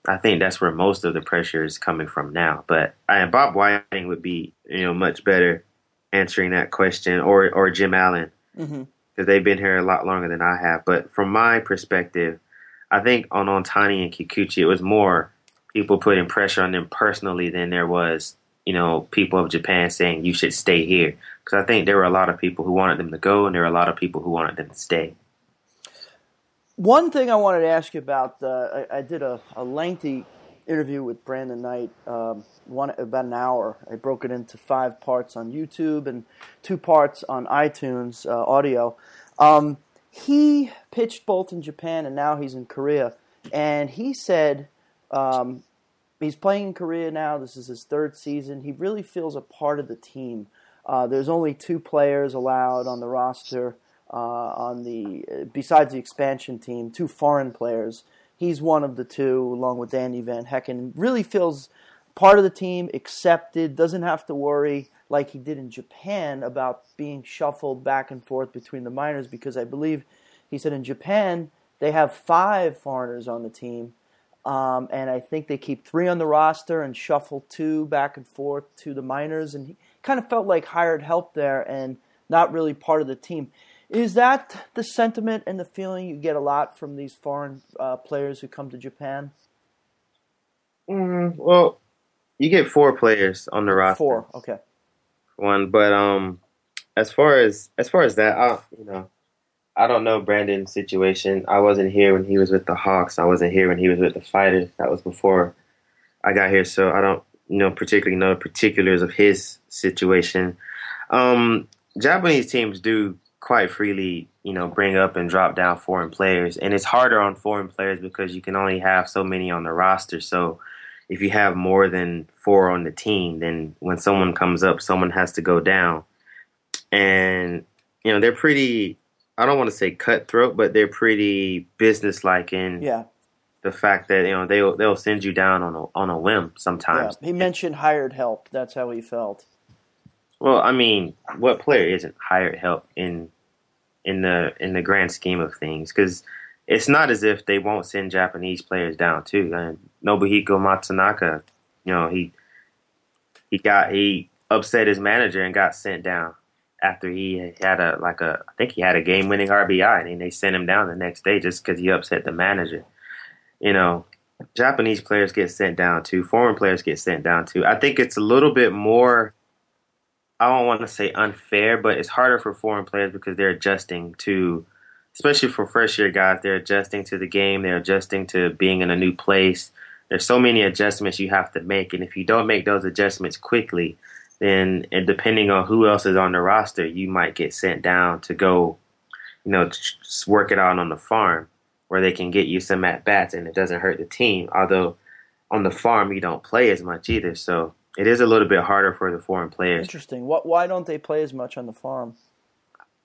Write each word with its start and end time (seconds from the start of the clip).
I 0.08 0.16
think 0.18 0.40
that's 0.40 0.60
where 0.60 0.72
most 0.72 1.04
of 1.04 1.14
the 1.14 1.20
pressure 1.20 1.64
is 1.64 1.78
coming 1.78 2.06
from 2.06 2.32
now. 2.32 2.64
But 2.66 2.94
I, 3.08 3.24
Bob 3.26 3.54
Whiting 3.54 4.06
would 4.06 4.22
be, 4.22 4.52
you 4.64 4.84
know, 4.84 4.94
much 4.94 5.24
better 5.24 5.64
answering 6.12 6.52
that 6.52 6.70
question, 6.70 7.18
or 7.18 7.52
or 7.52 7.70
Jim 7.70 7.92
Allen, 7.92 8.30
Mm-hmm. 8.58 8.82
Because 9.16 9.26
they've 9.26 9.42
been 9.42 9.58
here 9.58 9.78
a 9.78 9.82
lot 9.82 10.06
longer 10.06 10.28
than 10.28 10.42
I 10.42 10.58
have. 10.60 10.84
But 10.84 11.12
from 11.14 11.30
my 11.30 11.60
perspective, 11.60 12.38
I 12.90 13.00
think 13.00 13.26
on 13.30 13.46
Ohtani 13.46 14.04
and 14.04 14.12
Kikuchi, 14.12 14.58
it 14.58 14.66
was 14.66 14.82
more 14.82 15.32
people 15.72 15.98
putting 15.98 16.26
pressure 16.26 16.62
on 16.62 16.72
them 16.72 16.88
personally 16.90 17.48
than 17.50 17.70
there 17.70 17.86
was, 17.86 18.36
you 18.64 18.72
know, 18.72 19.08
people 19.10 19.38
of 19.38 19.50
Japan 19.50 19.90
saying 19.90 20.24
you 20.24 20.34
should 20.34 20.52
stay 20.52 20.84
here. 20.86 21.16
Because 21.44 21.62
I 21.62 21.66
think 21.66 21.86
there 21.86 21.96
were 21.96 22.04
a 22.04 22.10
lot 22.10 22.28
of 22.28 22.38
people 22.38 22.64
who 22.64 22.72
wanted 22.72 22.98
them 22.98 23.10
to 23.10 23.18
go, 23.18 23.46
and 23.46 23.54
there 23.54 23.62
were 23.62 23.68
a 23.68 23.72
lot 23.72 23.88
of 23.88 23.96
people 23.96 24.20
who 24.20 24.30
wanted 24.30 24.56
them 24.56 24.68
to 24.68 24.74
stay. 24.74 25.14
One 26.76 27.10
thing 27.10 27.30
I 27.30 27.36
wanted 27.36 27.60
to 27.60 27.68
ask 27.68 27.94
you 27.94 28.00
about, 28.00 28.42
uh, 28.42 28.84
I, 28.90 28.98
I 28.98 29.02
did 29.02 29.22
a, 29.22 29.40
a 29.56 29.64
lengthy 29.64 30.26
interview 30.66 31.02
with 31.02 31.24
Brandon 31.24 31.62
Knight, 31.62 31.90
um, 32.06 32.44
one 32.64 32.90
about 32.90 33.24
an 33.24 33.32
hour. 33.32 33.76
I 33.90 33.96
broke 33.96 34.24
it 34.24 34.30
into 34.30 34.58
five 34.58 35.00
parts 35.00 35.36
on 35.36 35.52
YouTube 35.52 36.06
and 36.06 36.24
two 36.62 36.76
parts 36.76 37.24
on 37.28 37.46
iTunes 37.46 38.26
uh, 38.26 38.44
audio. 38.44 38.96
Um, 39.38 39.78
he 40.10 40.70
pitched 40.90 41.26
both 41.26 41.52
in 41.52 41.62
Japan 41.62 42.06
and 42.06 42.16
now 42.16 42.36
he's 42.36 42.54
in 42.54 42.66
Korea, 42.66 43.14
and 43.52 43.90
he 43.90 44.14
said 44.14 44.68
um, 45.10 45.62
he's 46.20 46.36
playing 46.36 46.68
in 46.68 46.74
Korea 46.74 47.10
now. 47.10 47.38
This 47.38 47.56
is 47.56 47.66
his 47.66 47.84
third 47.84 48.16
season. 48.16 48.62
He 48.62 48.72
really 48.72 49.02
feels 49.02 49.36
a 49.36 49.40
part 49.40 49.78
of 49.78 49.88
the 49.88 49.96
team. 49.96 50.46
Uh, 50.84 51.06
there's 51.06 51.28
only 51.28 51.52
two 51.52 51.78
players 51.78 52.34
allowed 52.34 52.86
on 52.86 53.00
the 53.00 53.08
roster 53.08 53.76
uh, 54.12 54.16
on 54.16 54.84
the 54.84 55.46
besides 55.52 55.92
the 55.92 55.98
expansion 55.98 56.58
team, 56.58 56.90
two 56.90 57.08
foreign 57.08 57.52
players. 57.52 58.04
He's 58.36 58.60
one 58.60 58.84
of 58.84 58.96
the 58.96 59.04
two, 59.04 59.42
along 59.52 59.78
with 59.78 59.90
Danny 59.90 60.20
Van 60.20 60.44
Hekken. 60.44 60.92
Really 60.94 61.22
feels 61.22 61.68
part 62.14 62.38
of 62.38 62.44
the 62.44 62.50
team, 62.50 62.90
accepted, 62.92 63.76
doesn't 63.76 64.02
have 64.02 64.26
to 64.26 64.34
worry 64.34 64.90
like 65.08 65.30
he 65.30 65.38
did 65.38 65.58
in 65.58 65.70
Japan 65.70 66.42
about 66.42 66.82
being 66.96 67.22
shuffled 67.22 67.84
back 67.84 68.10
and 68.10 68.24
forth 68.24 68.52
between 68.52 68.84
the 68.84 68.90
minors 68.90 69.26
because 69.26 69.56
I 69.56 69.64
believe 69.64 70.04
he 70.50 70.58
said 70.58 70.72
in 70.72 70.84
Japan 70.84 71.50
they 71.78 71.92
have 71.92 72.12
five 72.12 72.78
foreigners 72.78 73.28
on 73.28 73.42
the 73.42 73.50
team. 73.50 73.94
Um, 74.44 74.88
and 74.92 75.10
I 75.10 75.18
think 75.18 75.48
they 75.48 75.58
keep 75.58 75.86
three 75.86 76.06
on 76.06 76.18
the 76.18 76.26
roster 76.26 76.82
and 76.82 76.96
shuffle 76.96 77.44
two 77.48 77.86
back 77.86 78.16
and 78.16 78.26
forth 78.26 78.64
to 78.76 78.94
the 78.94 79.02
minors. 79.02 79.54
And 79.54 79.66
he 79.66 79.76
kind 80.02 80.18
of 80.18 80.28
felt 80.28 80.46
like 80.46 80.66
hired 80.66 81.02
help 81.02 81.34
there 81.34 81.62
and 81.68 81.96
not 82.28 82.52
really 82.52 82.72
part 82.72 83.02
of 83.02 83.08
the 83.08 83.16
team. 83.16 83.50
Is 83.88 84.14
that 84.14 84.66
the 84.74 84.82
sentiment 84.82 85.44
and 85.46 85.60
the 85.60 85.64
feeling 85.64 86.08
you 86.08 86.16
get 86.16 86.34
a 86.34 86.40
lot 86.40 86.78
from 86.78 86.96
these 86.96 87.14
foreign 87.14 87.62
uh, 87.78 87.96
players 87.96 88.40
who 88.40 88.48
come 88.48 88.70
to 88.70 88.78
Japan? 88.78 89.30
Mm, 90.90 91.36
well, 91.36 91.80
you 92.38 92.50
get 92.50 92.68
four 92.68 92.96
players 92.96 93.48
on 93.52 93.66
the 93.66 93.72
roster. 93.72 93.98
Four, 93.98 94.26
okay. 94.34 94.58
one. 95.36 95.70
But 95.70 95.92
um, 95.92 96.40
as 96.96 97.12
far 97.12 97.38
as 97.38 97.70
as 97.78 97.88
far 97.88 98.02
as 98.02 98.16
that, 98.16 98.36
I, 98.36 98.58
you 98.76 98.84
know, 98.84 99.08
I 99.76 99.86
don't 99.86 100.04
know 100.04 100.20
Brandon's 100.20 100.72
situation. 100.72 101.44
I 101.48 101.60
wasn't 101.60 101.92
here 101.92 102.12
when 102.12 102.24
he 102.24 102.38
was 102.38 102.50
with 102.50 102.66
the 102.66 102.74
Hawks. 102.74 103.18
I 103.18 103.24
wasn't 103.24 103.52
here 103.52 103.68
when 103.68 103.78
he 103.78 103.88
was 103.88 103.98
with 103.98 104.14
the 104.14 104.20
Fighters. 104.20 104.68
That 104.78 104.90
was 104.90 105.02
before 105.02 105.54
I 106.24 106.32
got 106.32 106.50
here, 106.50 106.64
so 106.64 106.90
I 106.90 107.00
don't 107.00 107.22
you 107.48 107.58
know 107.58 107.70
particularly 107.70 108.16
know 108.16 108.30
the 108.30 108.40
particulars 108.40 109.02
of 109.02 109.12
his 109.12 109.58
situation. 109.68 110.56
Um, 111.10 111.68
Japanese 112.00 112.50
teams 112.50 112.80
do 112.80 113.16
quite 113.46 113.70
freely, 113.70 114.28
you 114.42 114.52
know, 114.52 114.66
bring 114.66 114.96
up 114.96 115.14
and 115.14 115.30
drop 115.30 115.54
down 115.54 115.78
foreign 115.78 116.10
players, 116.10 116.56
and 116.56 116.74
it's 116.74 116.84
harder 116.84 117.20
on 117.20 117.36
foreign 117.36 117.68
players 117.68 118.00
because 118.00 118.34
you 118.34 118.40
can 118.40 118.56
only 118.56 118.80
have 118.80 119.08
so 119.08 119.22
many 119.22 119.52
on 119.52 119.62
the 119.62 119.70
roster. 119.70 120.20
So 120.20 120.58
if 121.08 121.20
you 121.20 121.30
have 121.30 121.54
more 121.54 121.88
than 121.88 122.28
four 122.34 122.70
on 122.70 122.82
the 122.82 122.90
team, 122.90 123.38
then 123.38 123.76
when 123.78 123.98
someone 123.98 124.34
comes 124.34 124.64
up, 124.64 124.82
someone 124.82 125.10
has 125.10 125.30
to 125.34 125.42
go 125.42 125.60
down, 125.60 126.02
and 126.90 127.64
you 128.02 128.12
know 128.12 128.18
they're 128.18 128.34
pretty. 128.34 128.98
I 129.38 129.46
don't 129.46 129.58
want 129.58 129.70
to 129.70 129.76
say 129.76 129.92
cutthroat, 129.92 130.56
but 130.56 130.72
they're 130.72 130.88
pretty 130.88 131.68
businesslike 131.78 132.52
in 132.52 132.82
Yeah, 132.82 133.04
the 133.62 133.70
fact 133.70 134.08
that 134.08 134.26
you 134.26 134.32
know 134.32 134.48
they'll 134.48 134.76
they'll 134.76 134.96
send 134.96 135.22
you 135.22 135.32
down 135.32 135.62
on 135.62 135.76
a 135.76 135.84
on 135.94 136.10
a 136.10 136.18
whim 136.18 136.46
yeah. 136.46 136.58
sometimes. 136.58 137.16
He 137.22 137.32
mentioned 137.32 137.76
hired 137.76 138.12
help. 138.12 138.48
That's 138.50 138.74
how 138.74 138.90
he 138.90 139.00
felt. 139.00 139.44
Well, 140.40 140.60
I 140.60 140.72
mean, 140.72 141.14
what 141.38 141.60
player 141.60 141.94
isn't 141.94 142.16
hired 142.20 142.58
help 142.58 142.86
in 142.96 143.30
in 144.06 144.22
the 144.22 144.54
in 144.58 144.72
the 144.72 144.80
grand 144.80 145.12
scheme 145.12 145.40
of 145.40 145.54
things? 145.54 145.92
Because 145.92 146.22
it's 146.66 146.88
not 146.88 147.10
as 147.10 147.22
if 147.22 147.44
they 147.44 147.58
won't 147.58 147.84
send 147.84 148.10
Japanese 148.10 148.62
players 148.62 148.96
down 148.96 149.24
too. 149.24 149.52
And 149.52 149.78
Nobuhiko 150.04 150.58
Matsunaka, 150.58 151.42
you 151.84 151.92
know, 151.92 152.08
he 152.08 152.32
he 153.50 153.58
got 153.58 153.92
he 153.92 154.30
upset 154.50 154.86
his 154.86 154.98
manager 154.98 155.44
and 155.44 155.52
got 155.52 155.74
sent 155.74 156.02
down 156.02 156.34
after 156.82 157.10
he 157.10 157.52
had 157.60 157.80
a 157.80 157.98
like 158.00 158.20
a 158.20 158.42
I 158.48 158.52
think 158.56 158.72
he 158.72 158.80
had 158.80 158.96
a 158.96 159.02
game 159.02 159.28
winning 159.28 159.48
RBI 159.48 160.10
and 160.10 160.20
they 160.20 160.30
sent 160.30 160.56
him 160.56 160.66
down 160.66 160.88
the 160.88 160.96
next 160.96 161.24
day 161.24 161.40
just 161.40 161.64
because 161.64 161.80
he 161.80 161.90
upset 161.90 162.24
the 162.24 162.32
manager. 162.32 162.84
You 163.60 163.72
know, 163.72 164.04
Japanese 164.56 165.00
players 165.00 165.32
get 165.32 165.50
sent 165.50 165.76
down 165.76 166.02
too. 166.02 166.22
Foreign 166.24 166.56
players 166.56 166.82
get 166.82 166.98
sent 166.98 167.22
down 167.22 167.46
too. 167.46 167.64
I 167.64 167.78
think 167.78 167.98
it's 167.98 168.16
a 168.16 168.20
little 168.20 168.52
bit 168.52 168.72
more. 168.72 169.34
I 170.38 170.48
don't 170.48 170.66
want 170.66 170.82
to 170.82 170.88
say 170.88 171.12
unfair, 171.12 171.78
but 171.78 171.98
it's 171.98 172.08
harder 172.08 172.38
for 172.38 172.52
foreign 172.52 172.84
players 172.84 173.12
because 173.12 173.36
they're 173.36 173.50
adjusting 173.50 174.14
to, 174.18 174.66
especially 175.14 175.48
for 175.48 175.66
first 175.66 175.98
year 175.98 176.10
guys, 176.10 176.40
they're 176.42 176.56
adjusting 176.56 177.04
to 177.04 177.18
the 177.18 177.26
game. 177.26 177.62
They're 177.62 177.78
adjusting 177.78 178.26
to 178.28 178.50
being 178.50 178.82
in 178.82 178.90
a 178.90 178.96
new 178.96 179.14
place. 179.14 179.72
There's 180.08 180.26
so 180.26 180.38
many 180.38 180.62
adjustments 180.62 181.18
you 181.18 181.30
have 181.30 181.52
to 181.52 181.60
make, 181.62 181.92
and 181.92 182.04
if 182.04 182.16
you 182.16 182.24
don't 182.24 182.46
make 182.46 182.64
those 182.64 182.84
adjustments 182.84 183.36
quickly, 183.36 183.96
then 184.38 184.86
depending 185.06 185.50
on 185.50 185.66
who 185.66 185.88
else 185.88 186.04
is 186.06 186.16
on 186.16 186.32
the 186.32 186.40
roster, 186.40 186.86
you 186.86 187.08
might 187.08 187.34
get 187.34 187.54
sent 187.54 187.82
down 187.82 188.20
to 188.20 188.34
go, 188.34 188.76
you 189.44 189.52
know, 189.52 189.70
work 190.26 190.52
it 190.52 190.58
out 190.58 190.78
on 190.78 190.90
the 190.90 190.96
farm 190.96 191.48
where 191.88 192.00
they 192.00 192.12
can 192.12 192.30
get 192.30 192.46
you 192.46 192.60
some 192.60 192.84
at 192.84 193.04
bats 193.04 193.32
and 193.32 193.46
it 193.46 193.54
doesn't 193.54 193.80
hurt 193.80 193.96
the 193.98 194.04
team. 194.04 194.48
Although 194.54 194.96
on 195.50 195.62
the 195.62 195.70
farm 195.70 196.12
you 196.12 196.20
don't 196.20 196.42
play 196.42 196.70
as 196.70 196.82
much 196.82 197.08
either, 197.08 197.34
so 197.34 197.72
it 197.96 198.06
is 198.06 198.20
a 198.20 198.26
little 198.26 198.48
bit 198.48 198.60
harder 198.60 198.94
for 198.94 199.10
the 199.10 199.18
foreign 199.18 199.50
players. 199.50 199.82
Interesting. 199.86 200.26
What? 200.26 200.46
Why 200.46 200.66
don't 200.66 200.86
they 200.86 200.98
play 200.98 201.22
as 201.22 201.32
much 201.32 201.56
on 201.56 201.66
the 201.66 201.72
farm? 201.72 202.14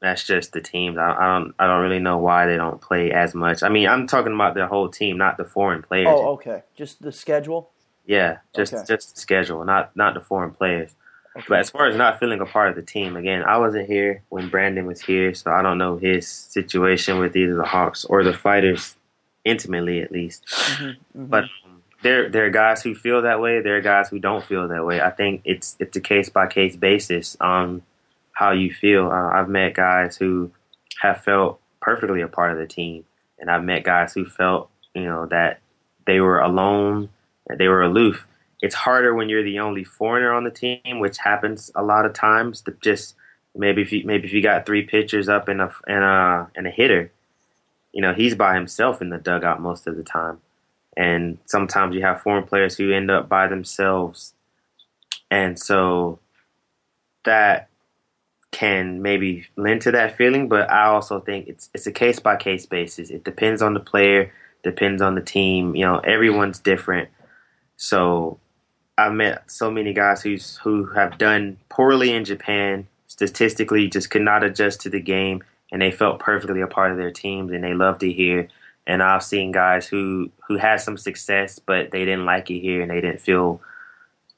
That's 0.02 0.24
just 0.26 0.52
the 0.52 0.62
teams. 0.62 0.98
I, 0.98 1.12
I 1.12 1.38
don't 1.40 1.54
I 1.60 1.68
don't 1.68 1.82
really 1.82 2.00
know 2.00 2.18
why 2.18 2.48
they 2.48 2.58
don't 2.58 2.82
play 2.82 3.12
as 3.12 3.36
much. 3.36 3.62
I 3.64 3.70
mean, 3.70 3.88
I'm 3.88 4.08
talking 4.08 4.34
about 4.34 4.56
the 4.56 4.66
whole 4.68 4.90
team, 4.90 5.18
not 5.18 5.38
the 5.38 5.46
foreign 5.46 5.84
players. 5.84 6.08
Oh, 6.10 6.30
okay. 6.34 6.64
Just 6.76 7.02
the 7.02 7.12
schedule. 7.12 7.70
Yeah, 8.08 8.38
just 8.56 8.74
Okay. 8.74 8.84
just 8.88 9.14
the 9.16 9.22
schedule, 9.22 9.64
not 9.64 9.96
not 9.96 10.16
the 10.16 10.22
foreign 10.22 10.52
players. 10.52 10.96
Okay. 11.38 11.46
But 11.48 11.60
as 11.60 11.70
far 11.70 11.88
as 11.88 11.96
not 11.96 12.20
feeling 12.20 12.42
a 12.42 12.46
part 12.46 12.70
of 12.70 12.76
the 12.76 12.82
team, 12.82 13.16
again, 13.16 13.44
I 13.44 13.58
wasn't 13.58 13.88
here 13.88 14.24
when 14.30 14.50
Brandon 14.50 14.86
was 14.86 15.00
here, 15.00 15.34
so 15.36 15.52
I 15.52 15.62
don't 15.62 15.78
know 15.78 15.98
his 15.98 16.28
situation 16.28 17.20
with 17.20 17.36
either 17.38 17.56
the 17.56 17.64
Hawks 17.64 18.04
or 18.04 18.24
the 18.24 18.34
Fighters 18.34 18.96
intimately, 19.46 20.02
at 20.02 20.12
least. 20.12 20.46
Mhm, 20.48 20.98
mhm. 21.18 21.30
But 21.30 21.46
there 22.02 22.30
there 22.30 22.46
are 22.46 22.50
guys 22.50 22.82
who 22.82 22.96
feel 22.96 23.22
that 23.24 23.40
way. 23.40 23.62
There 23.62 23.78
are 23.78 23.82
guys 23.82 24.10
who 24.10 24.20
don't 24.20 24.44
feel 24.44 24.68
that 24.68 24.86
way. 24.86 25.02
I 25.02 25.12
think 25.12 25.42
it's 25.46 25.76
it's 25.80 25.96
a 25.96 26.02
case 26.02 26.30
by 26.30 26.48
case 26.48 26.76
basis 26.76 27.38
on 27.40 27.84
how 28.34 28.52
you 28.52 28.74
feel. 28.74 29.08
Uh, 29.08 29.30
I've 29.30 29.50
met 29.50 29.76
guys 29.76 30.18
who 30.18 30.52
have 31.02 31.24
felt 31.24 31.60
perfectly 31.80 32.22
a 32.22 32.28
part 32.28 32.52
of 32.52 32.58
the 32.58 32.68
team, 32.68 33.06
and 33.40 33.50
I've 33.50 33.64
met 33.64 33.84
guys 33.84 34.14
who 34.14 34.26
felt 34.26 34.70
you 34.96 35.06
know 35.06 35.28
that 35.28 35.60
they 36.06 36.20
were 36.20 36.40
alone, 36.40 37.10
that 37.48 37.58
they 37.58 37.68
were 37.68 37.84
aloof. 37.84 38.26
It's 38.62 38.76
harder 38.76 39.14
when 39.14 39.30
you're 39.30 39.44
the 39.44 39.60
only 39.60 39.84
foreigner 39.84 40.34
on 40.34 40.44
the 40.44 40.52
team, 40.52 41.00
which 41.00 41.18
happens 41.18 41.72
a 41.76 41.84
lot 41.84 42.06
of 42.06 42.14
times. 42.14 42.62
To 42.62 42.76
just 42.82 43.16
maybe 43.56 43.84
if 43.84 43.92
you 43.92 44.04
maybe 44.06 44.28
if 44.28 44.34
you 44.34 44.42
got 44.42 44.66
three 44.66 44.84
pitchers 44.84 45.30
up 45.30 45.48
and 45.48 45.62
a 45.62 45.72
and 45.88 46.04
a 46.04 46.50
and 46.56 46.66
a 46.66 46.72
hitter, 46.72 47.12
you 47.92 48.02
know 48.02 48.14
he's 48.16 48.34
by 48.34 48.56
himself 48.56 49.04
in 49.04 49.10
the 49.10 49.20
dugout 49.20 49.62
most 49.62 49.86
of 49.86 49.98
the 49.98 50.04
time 50.04 50.40
and 50.98 51.38
sometimes 51.46 51.96
you 51.96 52.02
have 52.02 52.22
foreign 52.22 52.46
players 52.46 52.76
who 52.76 52.92
end 52.92 53.10
up 53.10 53.30
by 53.30 53.48
themselves. 53.48 54.34
And 55.30 55.58
so 55.58 56.20
that 57.24 57.70
can 58.52 59.02
maybe 59.02 59.46
lend 59.56 59.82
to 59.82 59.92
that 59.92 60.18
feeling 60.18 60.50
but 60.50 60.70
i 60.70 60.84
also 60.84 61.22
think 61.22 61.48
it's 61.48 61.70
it's 61.74 61.88
a 61.88 61.92
case 61.92 62.20
by 62.20 62.36
case 62.36 62.66
basis. 62.66 63.10
It 63.10 63.24
depends 63.24 63.62
on 63.62 63.74
the 63.74 63.80
player 63.80 64.32
depends 64.64 65.02
on 65.02 65.16
the 65.16 65.22
team 65.22 65.76
you 65.76 65.86
know 65.86 66.00
everyone's 66.00 66.60
different. 66.60 67.10
So 67.78 68.40
i've 68.98 69.14
met 69.14 69.50
so 69.50 69.72
many 69.72 69.94
guys 69.94 70.22
who's 70.22 70.58
who 70.58 70.86
have 70.88 71.18
done 71.18 71.58
poorly 71.70 72.12
in 72.12 72.26
japan 72.26 72.86
statistically 73.08 73.88
just 73.88 74.10
could 74.10 74.22
not 74.22 74.44
adjust 74.44 74.82
to 74.82 74.90
the 74.90 75.00
game 75.00 75.42
and 75.72 75.82
they 75.82 75.92
felt 75.92 76.20
perfectly 76.20 76.60
a 76.60 76.68
part 76.68 76.92
of 76.92 76.98
their 76.98 77.12
teams 77.12 77.54
and 77.54 77.64
they 77.64 77.74
loved 77.74 78.04
it 78.04 78.12
here 78.14 78.50
and 78.88 79.02
I've 79.04 79.24
seen 79.24 79.52
guys 79.52 79.88
who 79.88 80.32
who 80.48 80.58
had 80.58 80.78
some 80.78 80.98
success, 80.98 81.60
but 81.60 81.92
they 81.92 82.06
didn't 82.06 82.26
like 82.26 82.50
it 82.50 82.60
here, 82.60 82.82
and 82.82 82.92
they 82.92 83.02
didn't 83.02 83.22
feel, 83.22 83.62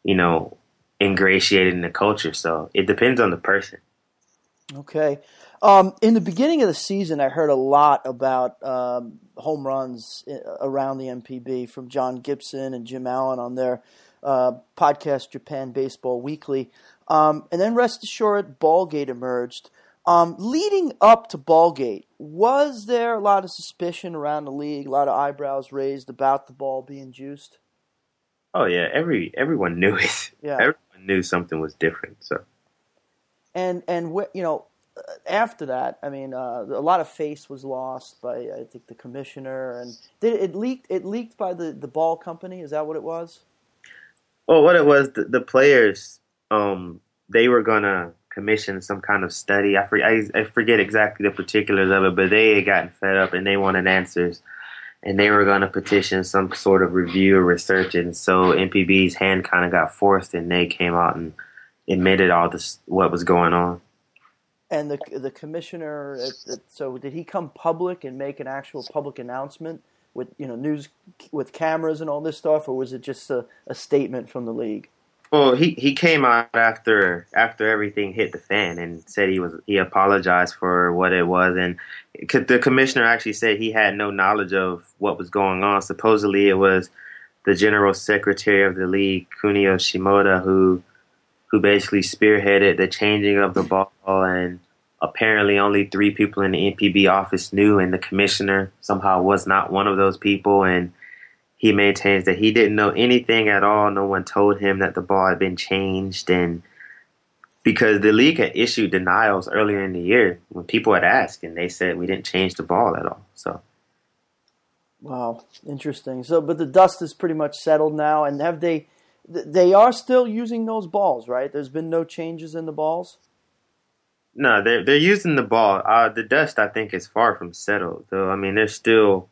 you 0.04 0.16
know, 0.16 0.58
ingratiated 1.02 1.74
in 1.74 1.82
the 1.82 1.90
culture. 1.90 2.34
So 2.34 2.70
it 2.74 2.88
depends 2.88 3.20
on 3.20 3.32
the 3.32 3.38
person. 3.38 3.80
Okay. 4.76 5.20
Um, 5.62 5.96
in 6.02 6.14
the 6.14 6.22
beginning 6.22 6.62
of 6.62 6.68
the 6.68 6.74
season, 6.74 7.22
I 7.22 7.30
heard 7.30 7.50
a 7.50 7.56
lot 7.56 8.02
about 8.06 8.62
um, 8.64 9.20
home 9.38 9.66
runs 9.66 10.26
around 10.60 10.98
the 10.98 11.06
NPB 11.06 11.70
from 11.70 11.88
John 11.88 12.18
Gibson 12.18 12.74
and 12.74 12.86
Jim 12.86 13.08
Allen 13.08 13.40
on 13.40 13.56
their 13.56 13.82
uh, 14.22 14.54
podcast, 14.76 15.32
Japan 15.32 15.72
Baseball 15.72 16.22
Weekly. 16.22 16.70
Um, 17.08 17.46
and 17.52 17.62
then 17.62 17.76
rest 17.76 18.04
assured, 18.04 18.60
Ballgate 18.60 19.10
emerged. 19.10 19.70
Um, 20.06 20.36
leading 20.38 20.94
up 21.00 21.28
to 21.30 21.38
Ballgate, 21.38 22.06
was 22.18 22.88
there 22.88 23.16
a 23.16 23.22
lot 23.22 23.46
of 23.46 23.52
suspicion 23.52 24.16
around 24.16 24.46
the 24.46 24.52
league, 24.52 24.88
a 24.88 24.92
lot 24.92 25.08
of 25.08 25.18
eyebrows 25.18 25.72
raised 25.72 26.10
about 26.10 26.48
the 26.48 26.54
ball 26.54 26.82
being 26.82 27.12
juiced? 27.12 27.60
Oh 28.54 28.66
yeah, 28.66 28.88
every 28.94 29.34
everyone 29.38 29.80
knew 29.80 29.96
it. 29.96 30.32
Yeah. 30.42 30.54
Everyone 30.60 31.06
knew 31.06 31.24
something 31.24 31.60
was 31.60 31.74
different. 31.76 32.18
So 32.20 32.44
and 33.56 33.84
and 33.88 34.14
wh- 34.14 34.36
you 34.36 34.44
know 34.44 34.66
uh, 34.98 35.02
after 35.28 35.66
that 35.66 36.00
i 36.04 36.10
mean 36.10 36.34
uh, 36.34 36.66
a 36.70 36.82
lot 36.82 37.00
of 37.00 37.08
face 37.08 37.50
was 37.50 37.64
lost 37.64 38.22
by 38.22 38.36
i 38.38 38.64
think 38.72 38.86
the 38.88 38.96
commissioner 38.96 39.80
and 39.80 39.98
did 40.20 40.34
it 40.34 40.56
leaked 40.56 40.88
it 40.90 41.06
leaked 41.06 41.38
by 41.38 41.54
the 41.54 41.72
the 41.72 41.88
ball 41.88 42.16
company 42.16 42.62
is 42.62 42.72
that 42.72 42.86
what 42.86 42.96
it 42.96 43.04
was 43.04 43.42
Well, 44.48 44.64
what 44.64 44.76
it 44.76 44.86
was, 44.86 45.12
the, 45.14 45.24
the 45.24 45.42
players, 45.42 46.20
um, 46.52 47.00
they 47.30 47.48
were 47.48 47.64
gonna 47.64 48.12
commission 48.34 48.82
some 48.82 49.02
kind 49.02 49.24
of 49.24 49.34
study. 49.34 49.78
I, 49.78 49.88
for, 49.88 50.04
I, 50.04 50.24
I 50.36 50.44
forget 50.46 50.80
exactly 50.80 51.28
the 51.28 51.36
particulars 51.36 51.92
of 51.92 52.04
it, 52.06 52.16
but 52.16 52.30
they 52.30 52.56
had 52.56 52.66
gotten 52.66 52.90
fed 52.90 53.18
up 53.18 53.34
and 53.34 53.46
they 53.46 53.58
wanted 53.58 53.88
answers, 53.88 54.42
and 55.04 55.20
they 55.20 55.30
were 55.32 55.46
gonna 55.46 55.68
petition 55.68 56.24
some 56.24 56.54
sort 56.54 56.84
of 56.84 56.94
review 56.94 57.38
or 57.38 57.44
research. 57.44 57.96
And 57.96 58.16
so 58.16 58.54
NPB's 58.54 59.16
hand 59.16 59.46
kind 59.46 59.66
of 59.66 59.72
got 59.72 59.96
forced, 59.96 60.34
and 60.34 60.52
they 60.52 60.68
came 60.68 60.94
out 60.94 61.16
and 61.16 61.34
admitted 61.90 62.32
all 62.32 62.50
this 62.50 62.80
what 62.86 63.12
was 63.12 63.24
going 63.24 63.54
on. 63.54 63.82
and 64.70 64.92
the 64.92 65.00
the 65.20 65.32
commissioner 65.32 66.16
it, 66.16 66.34
it, 66.48 66.60
so 66.70 66.98
did 66.98 67.14
he 67.14 67.24
come 67.24 67.50
public 67.50 68.04
and 68.04 68.18
make 68.18 68.40
an 68.40 68.48
actual 68.48 68.86
public 68.92 69.20
announcement 69.20 69.84
with 70.14 70.30
you 70.38 70.48
know 70.48 70.56
news 70.56 70.90
with 71.32 71.54
cameras 71.54 72.02
and 72.02 72.10
all 72.10 72.22
this 72.22 72.38
stuff 72.38 72.68
or 72.68 72.76
was 72.78 72.94
it 72.94 73.02
just 73.02 73.30
a, 73.30 73.46
a 73.68 73.76
statement 73.76 74.30
from 74.30 74.46
the 74.46 74.54
league 74.54 74.90
Well, 75.34 75.56
he, 75.56 75.72
he 75.72 75.96
came 75.96 76.26
out 76.26 76.50
after 76.54 77.26
after 77.34 77.68
everything 77.68 78.14
hit 78.14 78.34
the 78.34 78.38
fan 78.38 78.78
and 78.78 79.02
said 79.10 79.30
he 79.30 79.40
was 79.40 79.56
he 79.66 79.78
apologized 79.78 80.54
for 80.54 80.94
what 80.94 81.12
it 81.12 81.26
was. 81.26 81.58
And 81.58 81.78
the 82.48 82.60
commissioner 82.60 83.04
actually 83.04 83.34
said 83.34 83.58
he 83.58 83.72
had 83.72 83.96
no 83.96 84.12
knowledge 84.12 84.54
of 84.54 84.86
what 85.00 85.18
was 85.18 85.32
going 85.32 85.64
on. 85.64 85.82
Supposedly, 85.82 86.50
it 86.50 86.54
was 86.54 86.92
the 87.48 87.56
general 87.56 87.96
secretary 87.96 88.64
of 88.64 88.76
the 88.76 88.86
league, 88.86 89.26
Kunio 89.42 89.78
Shimoda, 89.78 90.44
who 90.44 90.84
who 91.48 91.60
basically 91.60 92.02
spearheaded 92.02 92.78
the 92.78 92.88
changing 92.88 93.40
of 93.40 93.56
the 93.56 93.64
ball. 93.64 93.92
And 94.06 94.60
apparently 95.02 95.58
only 95.58 95.88
three 95.88 96.12
people 96.12 96.44
in 96.44 96.52
the 96.52 96.76
NPB 96.76 97.12
office 97.12 97.52
knew 97.52 97.80
and 97.80 97.92
the 97.92 97.98
commissioner 97.98 98.72
somehow 98.82 99.24
was 99.24 99.48
not 99.48 99.72
one 99.72 99.88
of 99.88 99.98
those 99.98 100.18
people. 100.18 100.64
And 100.64 100.94
he 101.64 101.72
maintains 101.72 102.26
that 102.26 102.38
he 102.38 102.52
didn't 102.52 102.76
know 102.76 102.90
anything 102.90 103.48
at 103.48 103.64
all. 103.64 103.90
No 103.90 104.06
one 104.06 104.26
told 104.26 104.60
him 104.60 104.80
that 104.80 104.96
the 104.96 105.02
ball 105.02 105.30
had 105.30 105.40
been 105.40 105.56
changed, 105.56 106.30
and 106.30 106.62
because 107.64 108.02
the 108.02 108.12
league 108.12 108.38
had 108.38 108.52
issued 108.54 108.92
denials 108.92 109.48
earlier 109.48 109.82
in 109.82 109.94
the 109.94 110.02
year 110.02 110.42
when 110.50 110.66
people 110.66 110.94
had 110.94 111.06
asked, 111.06 111.42
and 111.42 111.56
they 111.56 111.70
said 111.70 111.98
we 111.98 112.06
didn't 112.06 112.26
change 112.26 112.56
the 112.56 112.64
ball 112.64 112.98
at 112.98 113.06
all. 113.06 113.26
So, 113.34 113.62
wow, 115.02 115.46
interesting. 115.66 116.26
So, 116.26 116.42
but 116.42 116.58
the 116.58 116.66
dust 116.66 117.02
is 117.02 117.14
pretty 117.14 117.36
much 117.36 117.58
settled 117.58 117.94
now, 117.94 118.26
and 118.26 118.42
have 118.42 118.60
they? 118.60 118.88
They 119.26 119.74
are 119.74 119.94
still 119.94 120.28
using 120.28 120.66
those 120.66 120.86
balls, 120.86 121.30
right? 121.30 121.50
There's 121.50 121.70
been 121.70 121.90
no 121.90 122.04
changes 122.04 122.56
in 122.56 122.66
the 122.66 122.74
balls. 122.74 123.20
No, 124.36 124.62
they're 124.62 124.84
they're 124.84 124.98
using 124.98 125.38
the 125.38 125.44
ball. 125.44 125.82
Uh, 125.86 126.10
the 126.10 126.24
dust, 126.24 126.60
I 126.60 126.68
think, 126.68 126.94
is 126.94 127.08
far 127.08 127.38
from 127.38 127.54
settled. 127.54 128.08
Though, 128.10 128.30
I 128.30 128.36
mean, 128.36 128.56
there's 128.56 128.76
still, 128.76 129.30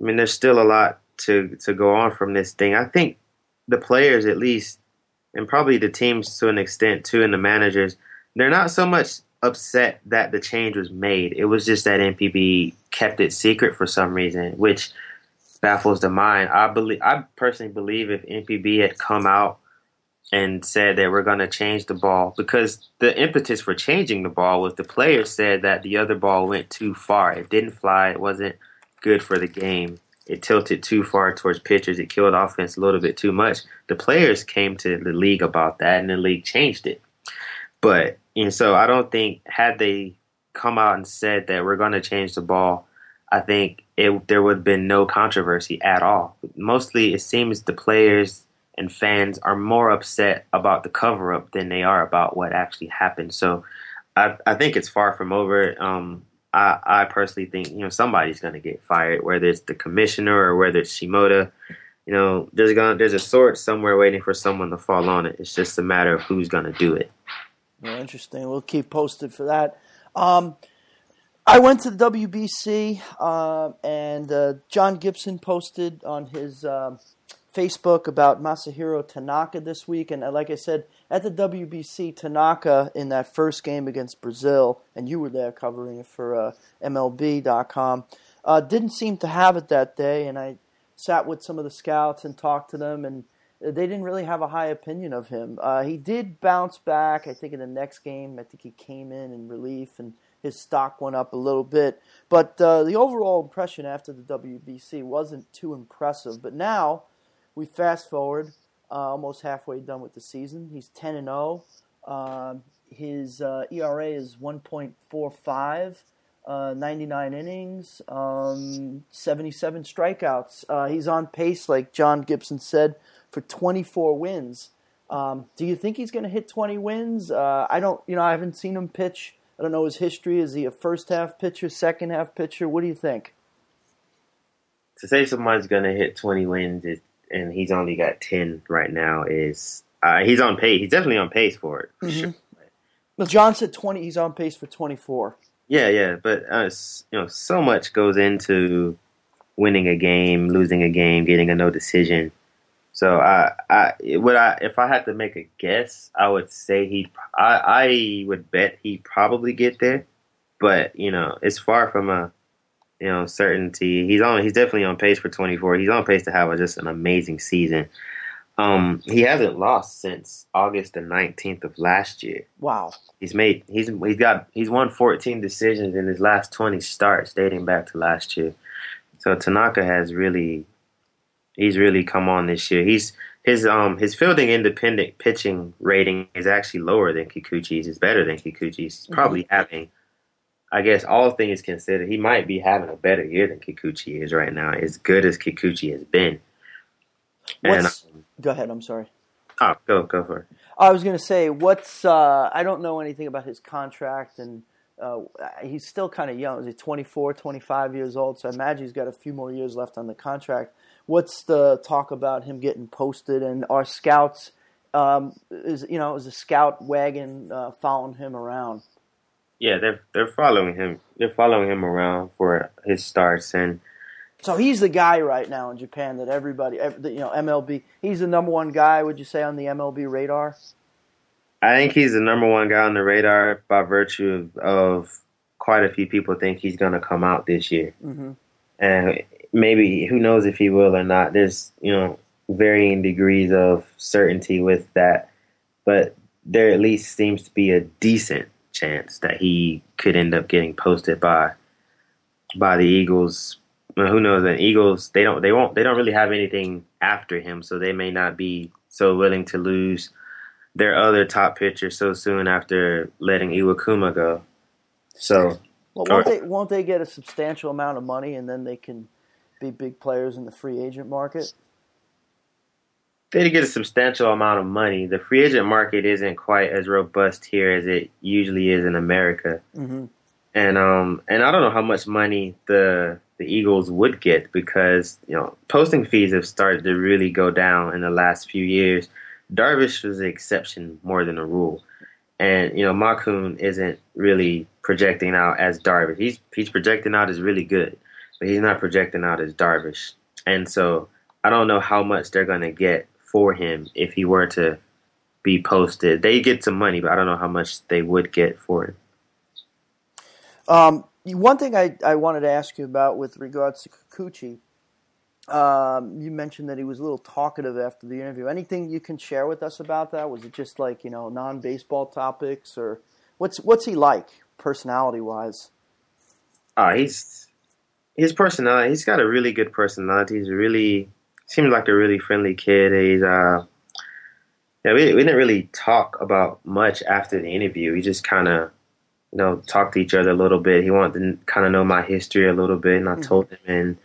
I 0.00 0.04
mean, 0.04 0.16
there's 0.16 0.32
still 0.32 0.58
a 0.58 0.64
lot 0.64 1.00
to 1.18 1.56
to 1.64 1.74
go 1.74 1.94
on 1.94 2.12
from 2.12 2.34
this 2.34 2.52
thing. 2.52 2.74
I 2.74 2.84
think 2.84 3.16
the 3.68 3.78
players, 3.78 4.26
at 4.26 4.38
least, 4.38 4.78
and 5.34 5.48
probably 5.48 5.78
the 5.78 5.88
teams 5.88 6.38
to 6.38 6.48
an 6.48 6.58
extent 6.58 7.04
too, 7.04 7.22
and 7.22 7.32
the 7.32 7.38
managers, 7.38 7.96
they're 8.36 8.50
not 8.50 8.70
so 8.70 8.86
much 8.86 9.20
upset 9.42 10.00
that 10.06 10.32
the 10.32 10.40
change 10.40 10.76
was 10.76 10.90
made. 10.90 11.34
It 11.34 11.44
was 11.44 11.66
just 11.66 11.84
that 11.84 12.00
NPB 12.00 12.74
kept 12.90 13.20
it 13.20 13.32
secret 13.32 13.76
for 13.76 13.86
some 13.86 14.14
reason, 14.14 14.52
which 14.52 14.90
baffles 15.60 16.00
the 16.00 16.10
mind. 16.10 16.50
I 16.50 16.68
believe, 16.68 17.00
I 17.02 17.24
personally 17.36 17.72
believe, 17.72 18.10
if 18.10 18.22
NPB 18.22 18.80
had 18.80 18.98
come 18.98 19.26
out 19.26 19.58
and 20.32 20.64
said 20.64 20.96
that 20.96 21.10
we're 21.10 21.22
going 21.22 21.38
to 21.38 21.46
change 21.46 21.86
the 21.86 21.94
ball, 21.94 22.34
because 22.36 22.78
the 22.98 23.16
impetus 23.20 23.60
for 23.60 23.74
changing 23.74 24.22
the 24.22 24.28
ball 24.28 24.62
was 24.62 24.74
the 24.74 24.84
players 24.84 25.30
said 25.30 25.62
that 25.62 25.82
the 25.82 25.96
other 25.96 26.14
ball 26.14 26.48
went 26.48 26.70
too 26.70 26.94
far. 26.94 27.32
It 27.32 27.50
didn't 27.50 27.72
fly. 27.72 28.10
It 28.10 28.20
wasn't 28.20 28.56
good 29.02 29.22
for 29.22 29.38
the 29.38 29.46
game 29.46 29.98
it 30.26 30.42
tilted 30.42 30.82
too 30.82 31.04
far 31.04 31.34
towards 31.34 31.58
pitchers. 31.58 31.98
It 31.98 32.08
killed 32.08 32.34
offense 32.34 32.76
a 32.76 32.80
little 32.80 33.00
bit 33.00 33.16
too 33.16 33.32
much. 33.32 33.58
The 33.88 33.94
players 33.94 34.42
came 34.42 34.76
to 34.78 34.98
the 34.98 35.12
league 35.12 35.42
about 35.42 35.78
that, 35.78 36.00
and 36.00 36.08
the 36.08 36.16
league 36.16 36.44
changed 36.44 36.86
it. 36.86 37.02
But 37.80 38.18
and 38.34 38.52
so 38.52 38.74
I 38.74 38.86
don't 38.86 39.10
think 39.10 39.42
had 39.46 39.78
they 39.78 40.14
come 40.54 40.78
out 40.78 40.96
and 40.96 41.06
said 41.06 41.48
that 41.48 41.64
we're 41.64 41.76
going 41.76 41.92
to 41.92 42.00
change 42.00 42.34
the 42.34 42.40
ball, 42.40 42.88
I 43.30 43.40
think 43.40 43.84
it, 43.96 44.26
there 44.28 44.42
would 44.42 44.58
have 44.58 44.64
been 44.64 44.86
no 44.86 45.06
controversy 45.06 45.80
at 45.82 46.02
all. 46.02 46.36
Mostly, 46.56 47.12
it 47.12 47.20
seems 47.20 47.62
the 47.62 47.72
players 47.72 48.44
and 48.76 48.90
fans 48.90 49.38
are 49.38 49.56
more 49.56 49.90
upset 49.90 50.46
about 50.52 50.82
the 50.82 50.88
cover 50.88 51.32
up 51.32 51.50
than 51.52 51.68
they 51.68 51.82
are 51.82 52.04
about 52.04 52.36
what 52.36 52.52
actually 52.52 52.88
happened. 52.88 53.34
So 53.34 53.64
I, 54.16 54.36
I 54.46 54.54
think 54.54 54.76
it's 54.76 54.88
far 54.88 55.12
from 55.14 55.32
over. 55.32 55.80
Um, 55.80 56.24
I, 56.54 56.78
I 56.86 57.04
personally 57.06 57.48
think 57.50 57.70
you 57.70 57.78
know 57.78 57.88
somebody's 57.88 58.40
going 58.40 58.54
to 58.54 58.60
get 58.60 58.82
fired, 58.84 59.24
whether 59.24 59.46
it's 59.46 59.60
the 59.60 59.74
commissioner 59.74 60.36
or 60.36 60.56
whether 60.56 60.78
it's 60.78 60.96
Shimoda. 60.96 61.50
You 62.06 62.12
know, 62.12 62.48
there's 62.52 62.72
going 62.74 62.96
there's 62.96 63.12
a 63.12 63.18
sword 63.18 63.58
somewhere 63.58 63.96
waiting 63.96 64.22
for 64.22 64.32
someone 64.32 64.70
to 64.70 64.78
fall 64.78 65.08
on 65.08 65.26
it. 65.26 65.36
It's 65.40 65.54
just 65.54 65.78
a 65.78 65.82
matter 65.82 66.14
of 66.14 66.22
who's 66.22 66.48
going 66.48 66.64
to 66.64 66.72
do 66.72 66.94
it. 66.94 67.10
Well, 67.82 68.00
interesting. 68.00 68.48
We'll 68.48 68.62
keep 68.62 68.88
posted 68.88 69.34
for 69.34 69.46
that. 69.46 69.78
Um, 70.14 70.56
I 71.46 71.58
went 71.58 71.80
to 71.80 71.90
the 71.90 72.10
WBC, 72.10 73.02
uh, 73.18 73.72
and 73.82 74.30
uh, 74.30 74.54
John 74.68 74.96
Gibson 74.96 75.38
posted 75.40 76.04
on 76.04 76.26
his 76.26 76.64
uh, 76.64 76.96
Facebook 77.54 78.08
about 78.08 78.42
Masahiro 78.42 79.06
Tanaka 79.06 79.60
this 79.60 79.86
week, 79.86 80.10
and 80.10 80.24
uh, 80.24 80.32
like 80.32 80.50
I 80.50 80.56
said, 80.56 80.84
at 81.10 81.22
the 81.22 81.30
WBC, 81.30 82.16
Tanaka 82.16 82.90
in 82.94 83.08
that 83.10 83.32
first 83.32 83.62
game 83.62 83.86
against 83.86 84.20
Brazil, 84.20 84.80
and 84.96 85.08
you 85.08 85.20
were 85.20 85.30
there 85.30 85.52
covering 85.52 85.98
it 85.98 86.06
for 86.06 86.34
uh, 86.34 86.52
MLB.com, 86.82 88.04
uh, 88.44 88.60
didn't 88.60 88.90
seem 88.90 89.16
to 89.18 89.28
have 89.28 89.56
it 89.56 89.68
that 89.68 89.96
day, 89.96 90.26
and 90.26 90.38
I 90.38 90.56
sat 90.96 91.26
with 91.26 91.42
some 91.42 91.58
of 91.58 91.64
the 91.64 91.70
scouts 91.70 92.24
and 92.24 92.36
talked 92.36 92.70
to 92.70 92.78
them, 92.78 93.04
and 93.04 93.24
they 93.60 93.86
didn't 93.86 94.02
really 94.02 94.24
have 94.24 94.42
a 94.42 94.48
high 94.48 94.66
opinion 94.66 95.12
of 95.12 95.28
him. 95.28 95.58
Uh, 95.62 95.84
he 95.84 95.96
did 95.96 96.40
bounce 96.40 96.78
back, 96.78 97.26
I 97.26 97.34
think, 97.34 97.52
in 97.52 97.60
the 97.60 97.66
next 97.66 98.00
game. 98.00 98.38
I 98.38 98.42
think 98.42 98.62
he 98.62 98.70
came 98.72 99.12
in 99.12 99.32
in 99.32 99.48
relief, 99.48 99.98
and 99.98 100.14
his 100.42 100.60
stock 100.60 101.00
went 101.00 101.16
up 101.16 101.32
a 101.32 101.36
little 101.36 101.64
bit. 101.64 102.02
But 102.28 102.60
uh, 102.60 102.82
the 102.82 102.96
overall 102.96 103.42
impression 103.42 103.86
after 103.86 104.12
the 104.12 104.22
WBC 104.22 105.02
wasn't 105.02 105.50
too 105.52 105.72
impressive. 105.72 106.42
But 106.42 106.52
now 106.52 107.04
we 107.54 107.66
fast 107.66 108.10
forward, 108.10 108.52
uh, 108.90 109.10
almost 109.10 109.42
halfway 109.42 109.80
done 109.80 110.00
with 110.00 110.14
the 110.14 110.20
season. 110.20 110.70
He's 110.72 110.88
10 110.88 111.16
and 111.16 111.26
0. 111.26 111.64
Uh, 112.06 112.54
his 112.90 113.40
uh, 113.40 113.64
ERA 113.70 114.06
is 114.06 114.36
1.45. 114.36 115.96
Uh, 116.46 116.74
99 116.76 117.32
innings, 117.32 118.02
um, 118.06 119.02
77 119.10 119.82
strikeouts. 119.82 120.66
Uh, 120.68 120.88
he's 120.88 121.08
on 121.08 121.26
pace, 121.26 121.70
like 121.70 121.90
John 121.90 122.20
Gibson 122.20 122.58
said, 122.58 122.96
for 123.30 123.40
24 123.40 124.18
wins. 124.18 124.68
Um, 125.08 125.46
do 125.56 125.64
you 125.64 125.74
think 125.74 125.96
he's 125.96 126.10
going 126.10 126.24
to 126.24 126.28
hit 126.28 126.46
20 126.46 126.76
wins? 126.76 127.30
Uh, 127.30 127.66
I 127.70 127.80
don't, 127.80 127.98
you 128.06 128.14
know, 128.14 128.20
I 128.20 128.32
haven't 128.32 128.56
seen 128.56 128.76
him 128.76 128.88
pitch. 128.88 129.36
I 129.58 129.62
don't 129.62 129.72
know 129.72 129.86
his 129.86 129.96
history. 129.96 130.38
Is 130.38 130.52
he 130.52 130.66
a 130.66 130.70
first 130.70 131.08
half 131.08 131.38
pitcher, 131.38 131.70
second 131.70 132.10
half 132.10 132.34
pitcher? 132.34 132.68
What 132.68 132.82
do 132.82 132.88
you 132.88 132.94
think? 132.94 133.32
To 134.98 135.08
say 135.08 135.24
somebody's 135.24 135.66
going 135.66 135.84
to 135.84 135.92
hit 135.92 136.14
20 136.16 136.44
wins 136.44 136.84
and 137.34 137.52
he's 137.52 137.70
only 137.70 137.96
got 137.96 138.20
ten 138.20 138.62
right 138.68 138.90
now. 138.90 139.24
Is 139.24 139.82
uh, 140.02 140.20
he's 140.24 140.40
on 140.40 140.56
pace? 140.56 140.80
He's 140.80 140.90
definitely 140.90 141.18
on 141.18 141.28
pace 141.28 141.56
for 141.56 141.80
it. 141.80 141.90
For 141.98 142.06
mm-hmm. 142.06 142.20
sure. 142.20 142.34
Well, 143.16 143.26
John 143.26 143.54
said 143.54 143.72
twenty. 143.72 144.02
He's 144.02 144.16
on 144.16 144.32
pace 144.32 144.56
for 144.56 144.66
twenty 144.66 144.96
four. 144.96 145.36
Yeah, 145.68 145.88
yeah, 145.88 146.16
but 146.22 146.44
uh, 146.50 146.70
you 147.10 147.18
know, 147.18 147.26
so 147.26 147.60
much 147.60 147.92
goes 147.92 148.16
into 148.16 148.96
winning 149.56 149.88
a 149.88 149.96
game, 149.96 150.48
losing 150.48 150.82
a 150.82 150.88
game, 150.88 151.24
getting 151.24 151.50
a 151.50 151.54
no 151.54 151.70
decision. 151.70 152.32
So 152.92 153.18
I, 153.18 153.52
I 153.68 153.92
would 154.02 154.36
I 154.36 154.58
if 154.62 154.78
I 154.78 154.86
had 154.86 155.04
to 155.06 155.14
make 155.14 155.36
a 155.36 155.48
guess, 155.58 156.10
I 156.14 156.28
would 156.28 156.50
say 156.50 156.86
he. 156.86 157.10
I, 157.36 157.56
I 157.56 158.24
would 158.28 158.50
bet 158.50 158.78
he 158.82 158.98
probably 158.98 159.52
get 159.52 159.80
there, 159.80 160.06
but 160.60 160.94
you 160.98 161.10
know, 161.10 161.38
it's 161.42 161.58
far 161.58 161.90
from 161.90 162.08
a 162.08 162.30
you 163.04 163.10
know, 163.10 163.26
certainty. 163.26 164.06
He's 164.06 164.22
on. 164.22 164.42
He's 164.42 164.54
definitely 164.54 164.84
on 164.84 164.96
pace 164.96 165.18
for 165.18 165.28
24. 165.28 165.76
He's 165.76 165.90
on 165.90 166.06
pace 166.06 166.22
to 166.22 166.32
have 166.32 166.50
a, 166.50 166.56
just 166.56 166.78
an 166.78 166.86
amazing 166.86 167.38
season. 167.38 167.86
Um, 168.56 169.02
he 169.04 169.20
hasn't 169.20 169.58
lost 169.58 170.00
since 170.00 170.46
August 170.54 170.94
the 170.94 171.00
19th 171.00 171.64
of 171.64 171.78
last 171.78 172.22
year. 172.22 172.46
Wow. 172.60 172.92
He's 173.20 173.34
made. 173.34 173.62
He's 173.68 173.88
he's 173.88 174.16
got. 174.16 174.48
He's 174.52 174.70
won 174.70 174.88
14 174.88 175.42
decisions 175.42 175.94
in 175.94 176.06
his 176.06 176.18
last 176.18 176.50
20 176.52 176.80
starts, 176.80 177.34
dating 177.34 177.66
back 177.66 177.88
to 177.88 177.98
last 177.98 178.38
year. 178.38 178.54
So 179.18 179.34
Tanaka 179.34 179.84
has 179.84 180.14
really. 180.14 180.64
He's 181.56 181.76
really 181.76 182.04
come 182.04 182.30
on 182.30 182.46
this 182.46 182.70
year. 182.70 182.86
He's 182.86 183.12
his 183.42 183.66
um 183.66 183.98
his 183.98 184.14
fielding 184.14 184.48
independent 184.48 185.18
pitching 185.18 185.74
rating 185.78 186.26
is 186.34 186.46
actually 186.46 186.80
lower 186.80 187.12
than 187.12 187.26
Kikuchi's. 187.26 187.86
It's 187.86 187.98
better 187.98 188.24
than 188.24 188.36
Kikuchi's. 188.36 188.76
He's 188.76 189.08
probably 189.10 189.44
mm-hmm. 189.44 189.54
having 189.54 189.90
I 190.74 190.82
guess 190.82 191.04
all 191.04 191.30
things 191.30 191.62
considered, 191.62 192.08
he 192.08 192.16
might 192.16 192.48
be 192.48 192.58
having 192.58 192.88
a 192.90 192.96
better 192.96 193.24
year 193.24 193.46
than 193.46 193.60
Kikuchi 193.60 194.20
is 194.20 194.32
right 194.32 194.52
now, 194.52 194.72
as 194.72 194.96
good 194.96 195.24
as 195.24 195.38
Kikuchi 195.38 195.92
has 195.92 196.02
been. 196.02 196.40
And, 197.62 197.86
um, 197.86 197.92
go 198.40 198.50
ahead. 198.50 198.70
I'm 198.70 198.82
sorry. 198.82 199.06
Oh, 199.60 199.74
go 199.86 200.02
go 200.02 200.24
for 200.24 200.38
it. 200.38 200.46
I 200.76 200.90
was 200.90 201.04
going 201.04 201.16
to 201.16 201.24
say, 201.24 201.48
what's 201.48 202.04
uh, 202.04 202.50
I 202.52 202.64
don't 202.64 202.82
know 202.82 202.98
anything 202.98 203.28
about 203.28 203.44
his 203.44 203.60
contract, 203.60 204.40
and 204.40 204.64
uh, 205.00 205.20
he's 205.62 205.86
still 205.86 206.08
kind 206.08 206.28
of 206.28 206.40
young. 206.40 206.58
Is 206.58 206.66
he 206.66 206.72
24, 206.72 207.34
25 207.34 207.94
years 207.94 208.16
old? 208.16 208.40
So 208.40 208.48
I 208.48 208.52
imagine 208.52 208.82
he's 208.82 208.92
got 208.92 209.06
a 209.06 209.12
few 209.12 209.32
more 209.32 209.52
years 209.52 209.76
left 209.76 209.96
on 209.96 210.08
the 210.08 210.14
contract. 210.14 210.74
What's 211.06 211.44
the 211.44 211.80
talk 211.86 212.10
about 212.10 212.42
him 212.42 212.58
getting 212.58 212.88
posted? 212.88 213.44
And 213.44 213.64
our 213.70 213.84
scouts, 213.84 214.50
um, 214.92 215.34
is 215.52 215.86
you 215.88 215.98
know, 215.98 216.16
is 216.16 216.26
a 216.26 216.32
scout 216.32 216.82
wagon 216.82 217.52
uh, 217.52 217.70
following 217.80 218.14
him 218.14 218.34
around? 218.34 218.82
Yeah, 219.58 219.78
they're 219.78 220.00
they're 220.12 220.28
following 220.28 220.74
him. 220.74 221.00
They're 221.16 221.34
following 221.34 221.70
him 221.70 221.84
around 221.84 222.30
for 222.36 222.70
his 222.84 223.04
starts, 223.04 223.54
and 223.54 223.80
so 224.44 224.56
he's 224.56 224.80
the 224.80 224.88
guy 224.88 225.20
right 225.20 225.48
now 225.48 225.70
in 225.70 225.78
Japan 225.78 226.18
that 226.18 226.28
everybody, 226.28 226.76
you 226.76 227.18
know, 227.18 227.30
MLB. 227.30 227.82
He's 228.02 228.20
the 228.20 228.26
number 228.26 228.50
one 228.50 228.70
guy. 228.70 229.02
Would 229.02 229.18
you 229.18 229.24
say 229.24 229.42
on 229.42 229.56
the 229.56 229.64
MLB 229.64 230.10
radar? 230.10 230.56
I 231.62 231.76
think 231.76 231.92
he's 231.92 232.12
the 232.12 232.20
number 232.20 232.46
one 232.46 232.68
guy 232.68 232.82
on 232.82 232.92
the 232.92 233.02
radar 233.02 233.62
by 233.68 233.82
virtue 233.82 234.50
of, 234.54 234.58
of 234.58 235.20
quite 235.58 235.82
a 235.82 235.88
few 235.88 236.06
people 236.06 236.34
think 236.34 236.58
he's 236.58 236.76
going 236.76 236.92
to 236.92 237.00
come 237.00 237.24
out 237.24 237.46
this 237.46 237.70
year, 237.70 237.94
mm-hmm. 238.04 238.32
and 238.78 239.22
maybe 239.52 240.04
who 240.04 240.18
knows 240.18 240.44
if 240.44 240.58
he 240.58 240.68
will 240.68 240.94
or 240.94 241.04
not. 241.04 241.32
There's 241.32 241.72
you 241.80 241.92
know 241.92 242.18
varying 242.50 243.00
degrees 243.00 243.50
of 243.50 243.86
certainty 243.96 244.60
with 244.60 244.92
that, 244.92 245.30
but 245.86 246.14
there 246.44 246.70
at 246.70 246.80
least 246.80 247.16
seems 247.16 247.42
to 247.44 247.50
be 247.54 247.70
a 247.70 247.80
decent 247.80 248.48
chance 248.74 249.18
that 249.20 249.38
he 249.38 249.82
could 249.96 250.16
end 250.16 250.34
up 250.34 250.48
getting 250.48 250.74
posted 250.74 251.20
by 251.20 251.52
by 252.56 252.76
the 252.76 252.84
Eagles. 252.84 253.58
Well, 253.96 254.08
who 254.08 254.20
knows? 254.20 254.42
The 254.42 254.60
Eagles 254.60 255.10
they 255.10 255.22
don't 255.22 255.40
they 255.40 255.52
won't 255.52 255.74
they 255.74 255.82
don't 255.82 255.96
really 255.96 256.12
have 256.12 256.32
anything 256.32 256.84
after 257.00 257.40
him, 257.40 257.62
so 257.62 257.78
they 257.78 257.92
may 257.92 258.10
not 258.10 258.36
be 258.36 258.70
so 258.88 259.16
willing 259.16 259.44
to 259.46 259.58
lose 259.58 260.10
their 260.74 260.96
other 260.96 261.24
top 261.24 261.56
pitcher 261.58 261.90
so 261.90 262.12
soon 262.12 262.48
after 262.48 263.10
letting 263.20 263.50
Iwakuma 263.50 264.14
go. 264.14 264.42
So, 265.14 265.58
well, 265.94 266.06
won't 266.08 266.26
they 266.26 266.40
won't 266.42 266.68
they 266.68 266.82
get 266.82 267.00
a 267.00 267.06
substantial 267.06 267.70
amount 267.70 267.96
of 267.98 268.04
money 268.04 268.34
and 268.34 268.48
then 268.48 268.64
they 268.64 268.76
can 268.76 269.08
be 269.60 269.70
big 269.70 269.98
players 270.00 270.36
in 270.36 270.44
the 270.44 270.50
free 270.50 270.80
agent 270.80 271.08
market? 271.08 271.52
They 273.34 273.50
get 273.50 273.64
a 273.64 273.66
substantial 273.66 274.30
amount 274.30 274.60
of 274.60 274.66
money. 274.66 275.06
The 275.06 275.18
free 275.18 275.42
agent 275.42 275.66
market 275.66 276.06
isn't 276.06 276.36
quite 276.36 276.70
as 276.70 276.86
robust 276.86 277.44
here 277.44 277.72
as 277.72 277.84
it 277.84 278.08
usually 278.20 278.70
is 278.70 278.84
in 278.84 278.94
America. 278.94 279.60
Mm-hmm. 279.76 280.04
And 280.54 280.78
um 280.78 281.20
and 281.26 281.42
I 281.42 281.50
don't 281.50 281.62
know 281.62 281.70
how 281.70 281.82
much 281.82 282.06
money 282.06 282.54
the 282.68 283.18
the 283.38 283.44
Eagles 283.44 283.90
would 283.90 284.20
get 284.20 284.52
because 284.52 285.18
you 285.26 285.34
know 285.34 285.56
posting 285.66 286.04
fees 286.04 286.32
have 286.32 286.46
started 286.46 286.84
to 286.84 286.94
really 286.94 287.28
go 287.28 287.50
down 287.50 287.92
in 287.92 288.02
the 288.02 288.10
last 288.10 288.48
few 288.48 288.64
years. 288.64 289.08
Darvish 289.52 290.04
was 290.04 290.18
the 290.18 290.26
exception 290.26 291.00
more 291.02 291.24
than 291.24 291.36
a 291.36 291.44
rule, 291.44 291.82
and 292.38 292.78
you 292.78 292.84
know 292.84 292.92
Ma-kun 292.92 293.56
isn't 293.58 293.98
really 294.14 294.68
projecting 294.82 295.34
out 295.34 295.58
as 295.58 295.80
Darvish. 295.80 296.18
He's 296.18 296.38
he's 296.54 296.70
projecting 296.70 297.16
out 297.16 297.30
as 297.30 297.40
really 297.40 297.64
good, 297.64 297.98
but 298.38 298.46
he's 298.46 298.60
not 298.60 298.78
projecting 298.78 299.24
out 299.24 299.40
as 299.40 299.52
Darvish. 299.52 300.12
And 300.46 300.68
so 300.68 301.08
I 301.42 301.50
don't 301.50 301.66
know 301.66 301.80
how 301.80 302.04
much 302.04 302.30
they're 302.30 302.44
gonna 302.44 302.70
get 302.70 303.08
for 303.34 303.52
him 303.52 303.88
if 303.96 304.12
he 304.12 304.24
were 304.24 304.46
to 304.46 304.78
be 305.42 305.60
posted. 305.60 306.22
They 306.22 306.40
get 306.40 306.62
some 306.62 306.74
money, 306.74 307.00
but 307.00 307.10
I 307.10 307.16
don't 307.16 307.26
know 307.26 307.36
how 307.36 307.48
much 307.48 307.84
they 307.88 308.00
would 308.00 308.32
get 308.32 308.60
for 308.60 308.84
it. 308.84 308.94
Um, 310.68 311.02
one 311.24 311.58
thing 311.58 311.74
I, 311.74 311.96
I 312.04 312.14
wanted 312.14 312.40
to 312.40 312.50
ask 312.50 312.78
you 312.78 312.84
about 312.84 313.18
with 313.18 313.36
regards 313.38 313.82
to 313.82 313.88
Kikuchi, 313.88 314.58
um, 315.48 316.16
you 316.20 316.30
mentioned 316.30 316.68
that 316.68 316.78
he 316.78 316.84
was 316.84 317.00
a 317.00 317.02
little 317.02 317.18
talkative 317.18 317.76
after 317.76 318.06
the 318.06 318.14
interview. 318.14 318.46
Anything 318.46 318.88
you 318.88 319.00
can 319.00 319.18
share 319.18 319.48
with 319.48 319.64
us 319.64 319.80
about 319.80 320.12
that? 320.12 320.30
Was 320.30 320.44
it 320.44 320.52
just 320.52 320.78
like 320.78 321.02
you 321.02 321.10
know 321.10 321.28
non 321.28 321.58
baseball 321.58 322.06
topics, 322.06 322.78
or 322.78 323.00
what's 323.38 323.58
what's 323.58 323.84
he 323.84 323.96
like 323.96 324.28
personality 324.58 325.20
wise? 325.20 325.70
Uh, 326.76 326.94
he's 326.94 327.48
his 328.16 328.32
personality. 328.32 328.90
He's 328.90 329.04
got 329.04 329.18
a 329.18 329.26
really 329.26 329.52
good 329.52 329.72
personality. 329.72 330.38
He's 330.38 330.50
really 330.50 331.10
seems 331.46 331.70
like 331.70 331.88
a 331.88 331.94
really 331.94 332.18
friendly 332.18 332.54
kid. 332.54 332.92
He's 332.92 333.22
uh, 333.22 333.64
yeah. 334.84 334.92
We 334.92 335.14
we 335.14 335.22
didn't 335.22 335.36
really 335.36 335.68
talk 335.72 336.20
about 336.20 336.64
much 336.64 337.02
after 337.02 337.40
the 337.40 337.48
interview. 337.48 337.92
We 337.92 338.02
just 338.02 338.24
kind 338.24 338.48
of 338.48 338.70
you 339.34 339.38
know, 339.38 339.56
talked 339.66 339.94
to 339.94 340.00
each 340.00 340.14
other 340.14 340.30
a 340.30 340.34
little 340.34 340.60
bit. 340.60 340.84
He 340.84 340.92
wanted 340.92 341.18
to 341.18 341.44
kind 341.46 341.66
of 341.66 341.72
know 341.72 341.84
my 341.84 342.02
history 342.02 342.48
a 342.48 342.52
little 342.52 342.76
bit, 342.76 342.98
and 342.98 343.08
I 343.08 343.14
mm-hmm. 343.14 343.22
told 343.22 343.50
him, 343.50 343.58
and 343.66 343.98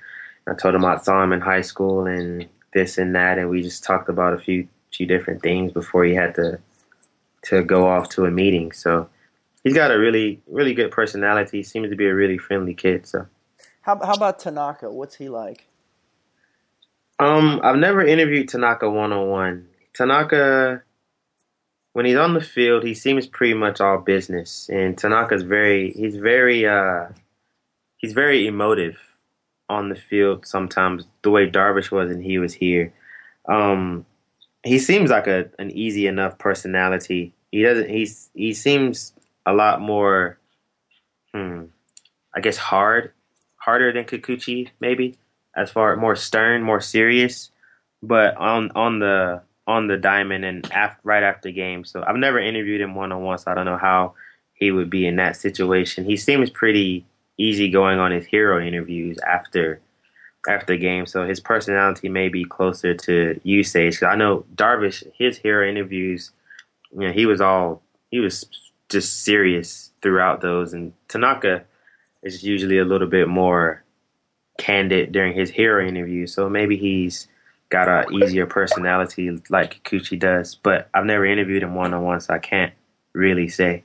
I 0.48 0.56
told 0.56 0.74
him 0.74 0.84
I 0.84 0.98
saw 0.98 1.24
him 1.24 1.34
in 1.34 1.40
high 1.40 1.62
school 1.62 2.08
and 2.08 2.48
this 2.74 2.98
and 2.98 3.14
that, 3.16 3.38
and 3.38 3.48
we 3.48 3.62
just 3.62 3.84
talked 3.84 4.10
about 4.10 4.34
a 4.34 4.40
few 4.40 4.68
few 4.92 5.06
different 5.06 5.44
things 5.44 5.72
before 5.72 6.04
he 6.04 6.16
had 6.16 6.34
to 6.36 6.60
to 7.44 7.64
go 7.64 7.88
off 7.88 8.10
to 8.10 8.26
a 8.26 8.32
meeting. 8.32 8.72
So 8.72 9.08
he's 9.64 9.76
got 9.76 9.92
a 9.92 10.00
really 10.00 10.42
really 10.48 10.74
good 10.74 10.90
personality. 10.90 11.58
He 11.58 11.64
seems 11.64 11.92
to 11.92 11.96
be 11.96 12.08
a 12.08 12.16
really 12.16 12.40
friendly 12.40 12.74
kid. 12.74 13.06
So 13.06 13.28
how 13.82 14.04
how 14.04 14.14
about 14.14 14.40
Tanaka? 14.40 14.90
What's 14.90 15.14
he 15.14 15.30
like? 15.30 15.68
Um, 17.20 17.60
I've 17.64 17.76
never 17.78 18.02
interviewed 18.06 18.50
Tanaka 18.50 18.90
one 18.90 19.12
on 19.12 19.28
one. 19.28 19.68
Tanaka 19.94 20.84
when 21.94 22.06
he's 22.06 22.16
on 22.16 22.34
the 22.34 22.42
field, 22.42 22.84
he 22.84 22.94
seems 22.94 23.28
pretty 23.28 23.54
much 23.54 23.82
all 23.82 23.98
business. 23.98 24.70
And 24.72 24.98
Tanaka's 24.98 25.44
very 25.44 25.92
he's 25.92 26.16
very 26.16 26.66
uh 26.66 27.08
he's 27.98 28.14
very 28.14 28.48
emotive 28.48 28.98
on 29.68 29.90
the 29.90 29.96
field 29.96 30.46
sometimes 30.48 31.06
the 31.22 31.30
way 31.30 31.50
Darvish 31.50 31.92
was 31.92 32.10
and 32.10 32.24
he 32.24 32.38
was 32.40 32.54
here. 32.54 32.94
Um 33.48 34.06
he 34.64 34.80
seems 34.80 35.10
like 35.10 35.28
a 35.28 35.50
an 35.60 35.72
easy 35.72 36.08
enough 36.08 36.38
personality. 36.38 37.34
He 37.52 37.64
doesn't 37.64 37.90
he's 37.90 38.30
he 38.34 38.54
seems 38.54 39.14
a 39.46 39.54
lot 39.54 39.82
more 39.82 40.38
hmm 41.34 41.66
I 42.34 42.40
guess 42.42 42.58
hard 42.58 43.12
harder 43.58 43.92
than 43.92 44.06
Kikuchi 44.06 44.70
maybe 44.80 45.18
as 45.56 45.72
far 45.72 45.96
more 45.96 46.16
stern, 46.16 46.64
more 46.64 46.82
serious. 46.82 47.52
But 48.02 48.38
on 48.38 48.72
on 48.76 49.00
the 49.00 49.42
on 49.68 49.88
the 49.88 49.98
diamond 49.98 50.44
and 50.44 50.70
after, 50.72 51.00
right 51.04 51.22
after 51.22 51.52
game. 51.52 51.86
So 51.86 52.04
I've 52.06 52.16
never 52.16 52.40
interviewed 52.40 52.82
him 52.82 52.96
one 52.96 53.12
on 53.12 53.22
one, 53.22 53.38
so 53.38 53.52
I 53.52 53.54
don't 53.54 53.66
know 53.66 53.78
how 53.78 54.16
he 54.56 54.72
would 54.72 54.90
be 54.90 55.06
in 55.06 55.18
that 55.18 55.36
situation. 55.36 56.06
He 56.06 56.18
seems 56.18 56.50
pretty 56.50 57.06
easy 57.38 57.70
going 57.70 58.00
on 58.00 58.12
his 58.12 58.26
hero 58.26 58.66
interviews 58.66 59.18
after 59.20 59.80
after 60.48 60.76
game, 60.78 61.06
so 61.06 61.28
his 61.28 61.40
personality 61.40 62.10
may 62.10 62.30
be 62.30 62.46
closer 62.46 62.94
to 62.94 63.40
usage. 63.44 64.00
Cause 64.00 64.08
I 64.08 64.16
know 64.16 64.46
Darvish, 64.56 65.04
his 65.18 65.38
hero 65.38 65.68
interviews, 65.68 66.32
you 66.92 67.02
know, 67.02 67.12
he 67.12 67.26
was 67.26 67.42
all 67.42 67.82
he 68.10 68.20
was 68.20 68.46
just 68.90 69.24
serious 69.24 69.92
throughout 70.02 70.42
those, 70.42 70.74
and 70.74 70.94
Tanaka 71.10 71.64
is 72.24 72.44
usually 72.44 72.80
a 72.80 72.86
little 72.86 73.08
bit 73.08 73.28
more 73.28 73.84
candid 74.60 75.12
during 75.12 75.34
his 75.34 75.50
hero 75.50 75.88
interview. 75.88 76.28
So 76.28 76.48
maybe 76.48 76.78
he's 76.78 77.28
got 77.70 77.88
a 77.88 78.10
easier 78.12 78.46
personality 78.46 79.42
like 79.50 79.84
Kikuchi 79.84 80.20
does, 80.20 80.56
but 80.56 80.90
I've 80.94 81.06
never 81.06 81.26
interviewed 81.26 81.64
him 81.64 81.74
one 81.74 81.94
on 81.94 82.04
one, 82.04 82.20
so 82.20 82.34
I 82.34 82.40
can't 82.40 82.74
really 83.14 83.48
say. 83.48 83.84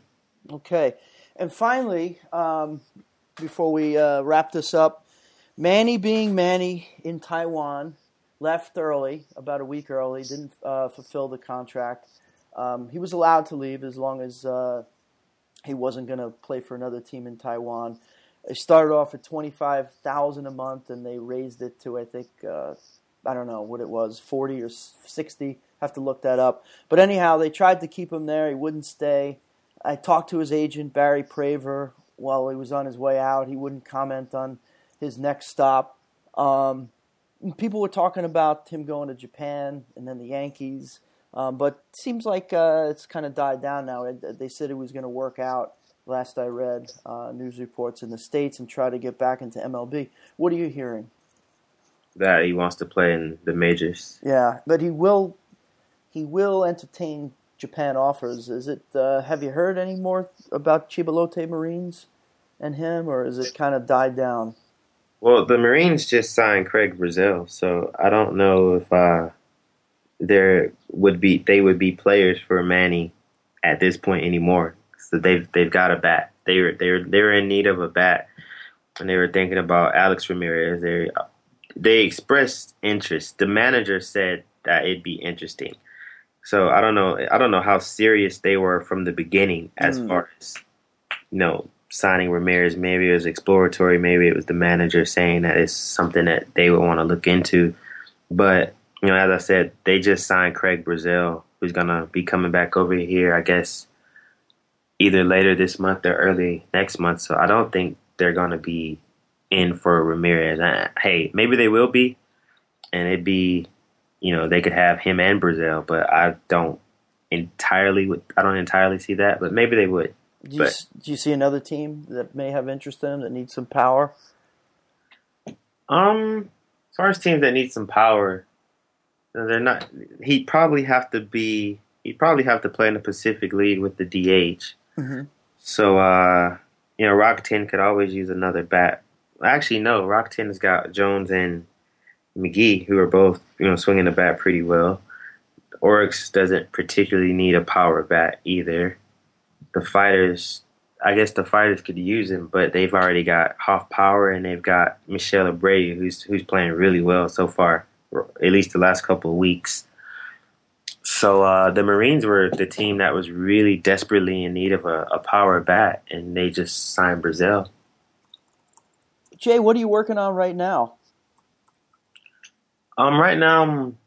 Okay, 0.50 0.94
and 1.37 1.50
finally, 1.52 2.18
um, 2.32 2.80
before 3.37 3.72
we 3.72 3.96
uh, 3.96 4.20
wrap 4.22 4.52
this 4.52 4.74
up, 4.74 5.06
Manny 5.56 5.96
being 5.96 6.34
Manny 6.34 6.88
in 7.02 7.20
Taiwan 7.20 7.94
left 8.40 8.76
early, 8.76 9.24
about 9.37 9.60
a 9.60 9.64
week 9.64 9.90
early, 9.90 10.22
didn't 10.22 10.52
uh, 10.62 10.88
fulfill 10.88 11.28
the 11.28 11.38
contract. 11.38 12.08
Um, 12.56 12.88
he 12.88 12.98
was 12.98 13.12
allowed 13.12 13.46
to 13.46 13.56
leave 13.56 13.84
as 13.84 13.96
long 13.96 14.20
as 14.20 14.44
uh, 14.44 14.82
he 15.64 15.74
wasn't 15.74 16.06
going 16.06 16.18
to 16.18 16.30
play 16.30 16.60
for 16.60 16.74
another 16.74 17.00
team 17.00 17.26
in 17.26 17.37
Taiwan. 17.37 17.98
They 18.46 18.54
started 18.54 18.94
off 18.94 19.14
at 19.14 19.22
twenty 19.22 19.50
five 19.50 19.92
thousand 20.02 20.46
a 20.46 20.50
month, 20.50 20.90
and 20.90 21.04
they 21.04 21.18
raised 21.18 21.62
it 21.62 21.80
to 21.80 21.98
I 21.98 22.04
think 22.04 22.28
uh, 22.48 22.74
I 23.26 23.35
don't 23.35 23.46
know 23.46 23.62
what 23.62 23.80
it 23.80 23.88
was, 23.88 24.18
40 24.18 24.62
or 24.62 24.68
60. 24.68 25.59
Have 25.80 25.92
to 25.94 26.00
look 26.00 26.22
that 26.22 26.38
up. 26.38 26.64
But 26.88 26.98
anyhow, 26.98 27.37
they 27.37 27.50
tried 27.50 27.80
to 27.80 27.87
keep 27.87 28.12
him 28.12 28.26
there. 28.26 28.48
He 28.48 28.54
wouldn't 28.54 28.85
stay. 28.87 29.38
I 29.85 29.96
talked 29.96 30.30
to 30.30 30.38
his 30.38 30.52
agent, 30.52 30.92
Barry 30.92 31.22
Praver, 31.22 31.92
while 32.16 32.48
he 32.48 32.57
was 32.57 32.72
on 32.72 32.87
his 32.87 32.96
way 32.96 33.18
out. 33.18 33.48
He 33.48 33.57
wouldn't 33.57 33.85
comment 33.85 34.35
on 34.35 34.59
his 34.98 35.18
next 35.18 35.48
stop. 35.48 35.98
Um, 36.37 36.90
people 37.57 37.80
were 37.80 37.88
talking 37.88 38.24
about 38.24 38.68
him 38.68 38.85
going 38.85 39.09
to 39.09 39.14
Japan 39.14 39.85
and 39.96 40.09
then 40.09 40.18
the 40.18 40.26
Yankees. 40.26 41.00
Um, 41.35 41.59
but 41.59 41.83
seems 41.92 42.24
like 42.24 42.52
uh, 42.52 42.87
it's 42.90 43.07
kind 43.07 43.26
of 43.26 43.35
died 43.35 43.61
down 43.61 43.87
now. 43.87 44.11
They 44.12 44.48
said 44.48 44.70
it 44.70 44.74
was 44.74 44.92
going 44.92 45.02
to 45.02 45.09
work 45.09 45.38
out. 45.38 45.74
Last 46.07 46.38
I 46.38 46.47
read 46.47 46.93
uh, 47.07 47.33
news 47.35 47.59
reports 47.59 48.03
in 48.03 48.11
the 48.11 48.19
states 48.19 48.59
and 48.59 48.69
try 48.69 48.90
to 48.90 48.99
get 48.99 49.19
back 49.19 49.40
into 49.40 49.59
MLB. 49.59 50.09
What 50.37 50.53
are 50.53 50.57
you 50.57 50.69
hearing? 50.69 51.11
that 52.17 52.45
he 52.45 52.53
wants 52.53 52.77
to 52.77 52.87
play 52.87 53.12
in 53.12 53.38
the 53.45 53.53
majors. 53.53 54.21
Yeah, 54.23 54.61
but 54.67 54.81
he 54.81 54.90
will 54.90 55.37
he 56.11 56.25
will 56.25 56.64
entertain 56.64 57.33
Japan 57.59 57.97
offers. 57.97 58.49
Is 58.49 58.69
it? 58.69 58.83
Uh, 58.95 59.23
have 59.23 59.43
you 59.43 59.51
heard 59.51 59.79
any 59.79 59.97
more 59.97 60.29
about 60.53 60.90
Chiba 60.90 61.12
Lotte 61.12 61.49
Marines 61.49 62.07
and 62.61 62.77
him, 62.77 63.09
or 63.09 63.25
is 63.25 63.38
it 63.38 63.55
kind 63.55 63.75
of 63.75 63.87
died 63.87 64.17
down? 64.17 64.55
Well, 65.21 65.47
the 65.47 65.59
Marines 65.59 66.07
just 66.07 66.35
signed 66.35 66.67
Craig 66.67 66.99
Brazell, 66.99 67.49
so 67.49 67.90
I 67.99 68.11
don't 68.11 68.37
know 68.37 68.75
if 68.75 68.93
uh, 68.93 69.31
there 70.21 70.73
would 70.93 71.21
be 71.21 71.38
they 71.38 71.61
would 71.61 71.79
be 71.79 71.93
players 71.93 72.38
for 72.47 72.62
Manny 72.62 73.12
at 73.62 73.81
this 73.81 73.97
point 73.97 74.25
anymore. 74.25 74.77
So 75.14 75.20
they've 75.20 75.46
they've 75.53 75.70
got 75.70 75.92
a 75.92 75.96
bat. 75.96 76.33
They 76.44 76.59
were 76.59 76.72
they 76.72 76.90
were 76.90 77.05
they 77.05 77.20
were 77.20 77.33
in 77.33 77.46
need 77.46 77.68
of 77.68 77.81
a 77.81 77.87
bat, 77.87 78.27
and 78.98 79.09
they 79.09 79.14
were 79.14 79.29
thinking 79.29 79.59
about 79.59 79.94
Alex 79.94 80.29
Ramirez. 80.29 80.83
They 80.83 81.09
they 81.77 82.00
expressed 82.00 82.74
interest. 82.83 83.38
The 83.38 83.46
manager 83.46 84.00
said 84.00 84.42
that 84.64 84.87
it'd 84.87 85.05
be 85.05 85.14
interesting. 85.14 85.77
So 86.42 86.68
I 86.68 86.81
don't 86.81 86.96
know. 86.96 87.16
I 87.31 87.38
don't 87.38 87.53
know 87.53 87.61
how 87.61 87.79
serious 87.79 88.38
they 88.38 88.57
were 88.57 88.81
from 88.81 89.05
the 89.05 89.12
beginning 89.12 89.70
as 89.79 90.00
mm. 90.00 90.09
far 90.09 90.31
as 90.40 90.57
you 91.31 91.38
know 91.38 91.68
signing 91.90 92.33
Ramirez. 92.33 92.77
Maybe 92.77 93.09
it 93.09 93.14
was 93.14 93.27
exploratory. 93.27 93.98
Maybe 93.98 94.27
it 94.27 94.35
was 94.35 94.46
the 94.46 94.53
manager 94.53 95.05
saying 95.05 95.42
that 95.42 95.59
it's 95.59 95.72
something 95.72 96.24
that 96.24 96.53
they 96.55 96.70
would 96.70 96.81
want 96.81 96.98
to 96.98 97.05
look 97.05 97.29
into. 97.29 97.72
But 98.33 98.74
you 99.00 99.11
know, 99.11 99.14
as 99.14 99.31
I 99.31 99.38
said, 99.38 99.70
they 99.85 100.00
just 100.00 100.27
signed 100.27 100.57
Craig 100.57 100.85
Brazell, 100.85 101.44
who's 101.61 101.70
gonna 101.70 102.07
be 102.07 102.24
coming 102.24 102.50
back 102.50 102.77
over 102.77 102.94
here. 102.94 103.33
I 103.33 103.40
guess 103.40 103.87
either 104.98 105.24
later 105.24 105.54
this 105.54 105.78
month 105.78 106.07
or 106.07 106.14
early 106.14 106.64
next 106.72 106.98
month. 106.98 107.20
So 107.20 107.37
I 107.37 107.46
don't 107.46 107.72
think 107.72 107.96
they're 108.16 108.33
gonna 108.33 108.59
be 108.59 108.98
in 109.50 109.76
for 109.76 110.02
Ramirez. 110.02 110.61
I, 110.61 110.90
hey, 111.00 111.30
maybe 111.35 111.57
they 111.57 111.68
will 111.68 111.88
be, 111.88 112.16
and 112.92 113.09
it'd 113.09 113.24
be, 113.24 113.66
you 114.20 114.35
know, 114.35 114.48
they 114.48 114.61
could 114.61 114.72
have 114.72 115.00
him 115.00 115.20
and 115.20 115.40
Brazell, 115.40 115.87
but 115.87 116.11
I 116.11 116.37
don't 116.48 116.80
entirely. 117.30 118.11
I 118.37 118.42
don't 118.42 118.57
entirely 118.57 118.98
see 118.98 119.14
that, 119.14 119.40
but 119.40 119.52
maybe 119.52 119.76
they 119.76 119.87
would. 119.87 120.14
Do 120.44 120.57
you, 120.57 120.59
but, 120.59 120.85
do 121.02 121.11
you 121.11 121.16
see 121.16 121.33
another 121.33 121.61
team 121.61 122.07
that 122.11 122.35
may 122.35 122.50
have 122.50 122.68
interest 122.68 123.02
in 123.02 123.12
him 123.12 123.20
that 123.22 123.33
needs 123.33 123.54
some 123.54 123.66
power? 123.66 124.12
Um, 125.88 126.50
as 126.90 126.96
far 126.96 127.09
as 127.09 127.18
teams 127.18 127.40
that 127.40 127.52
need 127.52 127.72
some 127.72 127.87
power, 127.87 128.46
they're 129.33 129.61
not. 129.61 129.88
He'd 130.22 130.46
probably 130.46 130.85
have 130.85 131.11
to 131.11 131.20
be. 131.20 131.80
He'd 132.02 132.18
probably 132.18 132.44
have 132.44 132.62
to 132.62 132.68
play 132.68 132.88
in 132.88 132.94
the 132.94 133.00
Pacific 133.00 133.52
League 133.52 133.80
with 133.80 133.96
the 133.96 134.04
DH. 134.04 134.74
Mm-hmm. 134.98 135.22
So, 135.59 135.98
uh, 135.98 136.57
you 136.98 137.07
know, 137.07 137.14
Rakuten 137.14 137.68
could 137.68 137.80
always 137.80 138.12
use 138.12 138.30
another 138.30 138.62
bat 138.62 139.04
actually 139.44 139.80
no, 139.80 140.02
Rakuten 140.02 140.46
has 140.46 140.59
got 140.59 140.92
Jones 140.92 141.30
and 141.30 141.66
McGehee, 142.37 142.87
who 142.87 142.98
are 142.98 143.07
both 143.07 143.40
you 143.59 143.66
know 143.66 143.76
swinging 143.76 144.04
the 144.04 144.11
bat 144.11 144.38
pretty 144.38 144.62
well. 144.62 145.00
Orix 145.80 146.33
doesn't 146.33 146.72
particularly 146.72 147.33
need 147.33 147.54
a 147.54 147.61
power 147.61 148.02
bat 148.02 148.40
either. 148.44 148.96
The 149.74 149.85
fighters, 149.85 150.62
I 151.04 151.14
guess 151.14 151.33
the 151.33 151.44
fighters 151.44 151.83
could 151.83 151.98
use 151.98 152.30
him, 152.30 152.46
but 152.46 152.72
they've 152.72 152.94
already 152.94 153.22
got 153.22 153.57
Hoffpauir 153.59 154.35
and 154.35 154.44
they've 154.44 154.62
got 154.62 154.98
Michel 155.07 155.52
Abreu, 155.52 155.96
who's 155.96 156.22
who's 156.22 156.42
playing 156.42 156.72
really 156.72 157.02
well 157.02 157.28
so 157.28 157.46
far, 157.46 157.87
at 158.14 158.52
least 158.52 158.72
the 158.72 158.78
last 158.78 159.02
couple 159.02 159.30
of 159.30 159.37
weeks. 159.37 159.87
So 161.16 161.44
uh, 161.44 161.70
the 161.70 161.85
Marines 161.85 162.27
were 162.27 162.50
the 162.50 162.66
team 162.66 162.98
that 162.98 163.14
was 163.14 163.31
really 163.31 163.77
desperately 163.77 164.42
in 164.42 164.53
need 164.53 164.72
of 164.72 164.85
a, 164.85 165.03
a 165.12 165.20
power 165.20 165.61
bat, 165.61 166.03
and 166.11 166.37
they 166.37 166.50
just 166.50 166.92
signed 166.92 167.22
Brazell. 167.22 167.68
Jay, 169.37 169.61
what 169.61 169.77
are 169.77 169.79
you 169.79 169.87
working 169.87 170.18
on 170.18 170.35
right 170.35 170.57
now? 170.57 170.94
Um, 172.98 173.20
right 173.20 173.38
now 173.38 173.62
I'm 173.62 173.98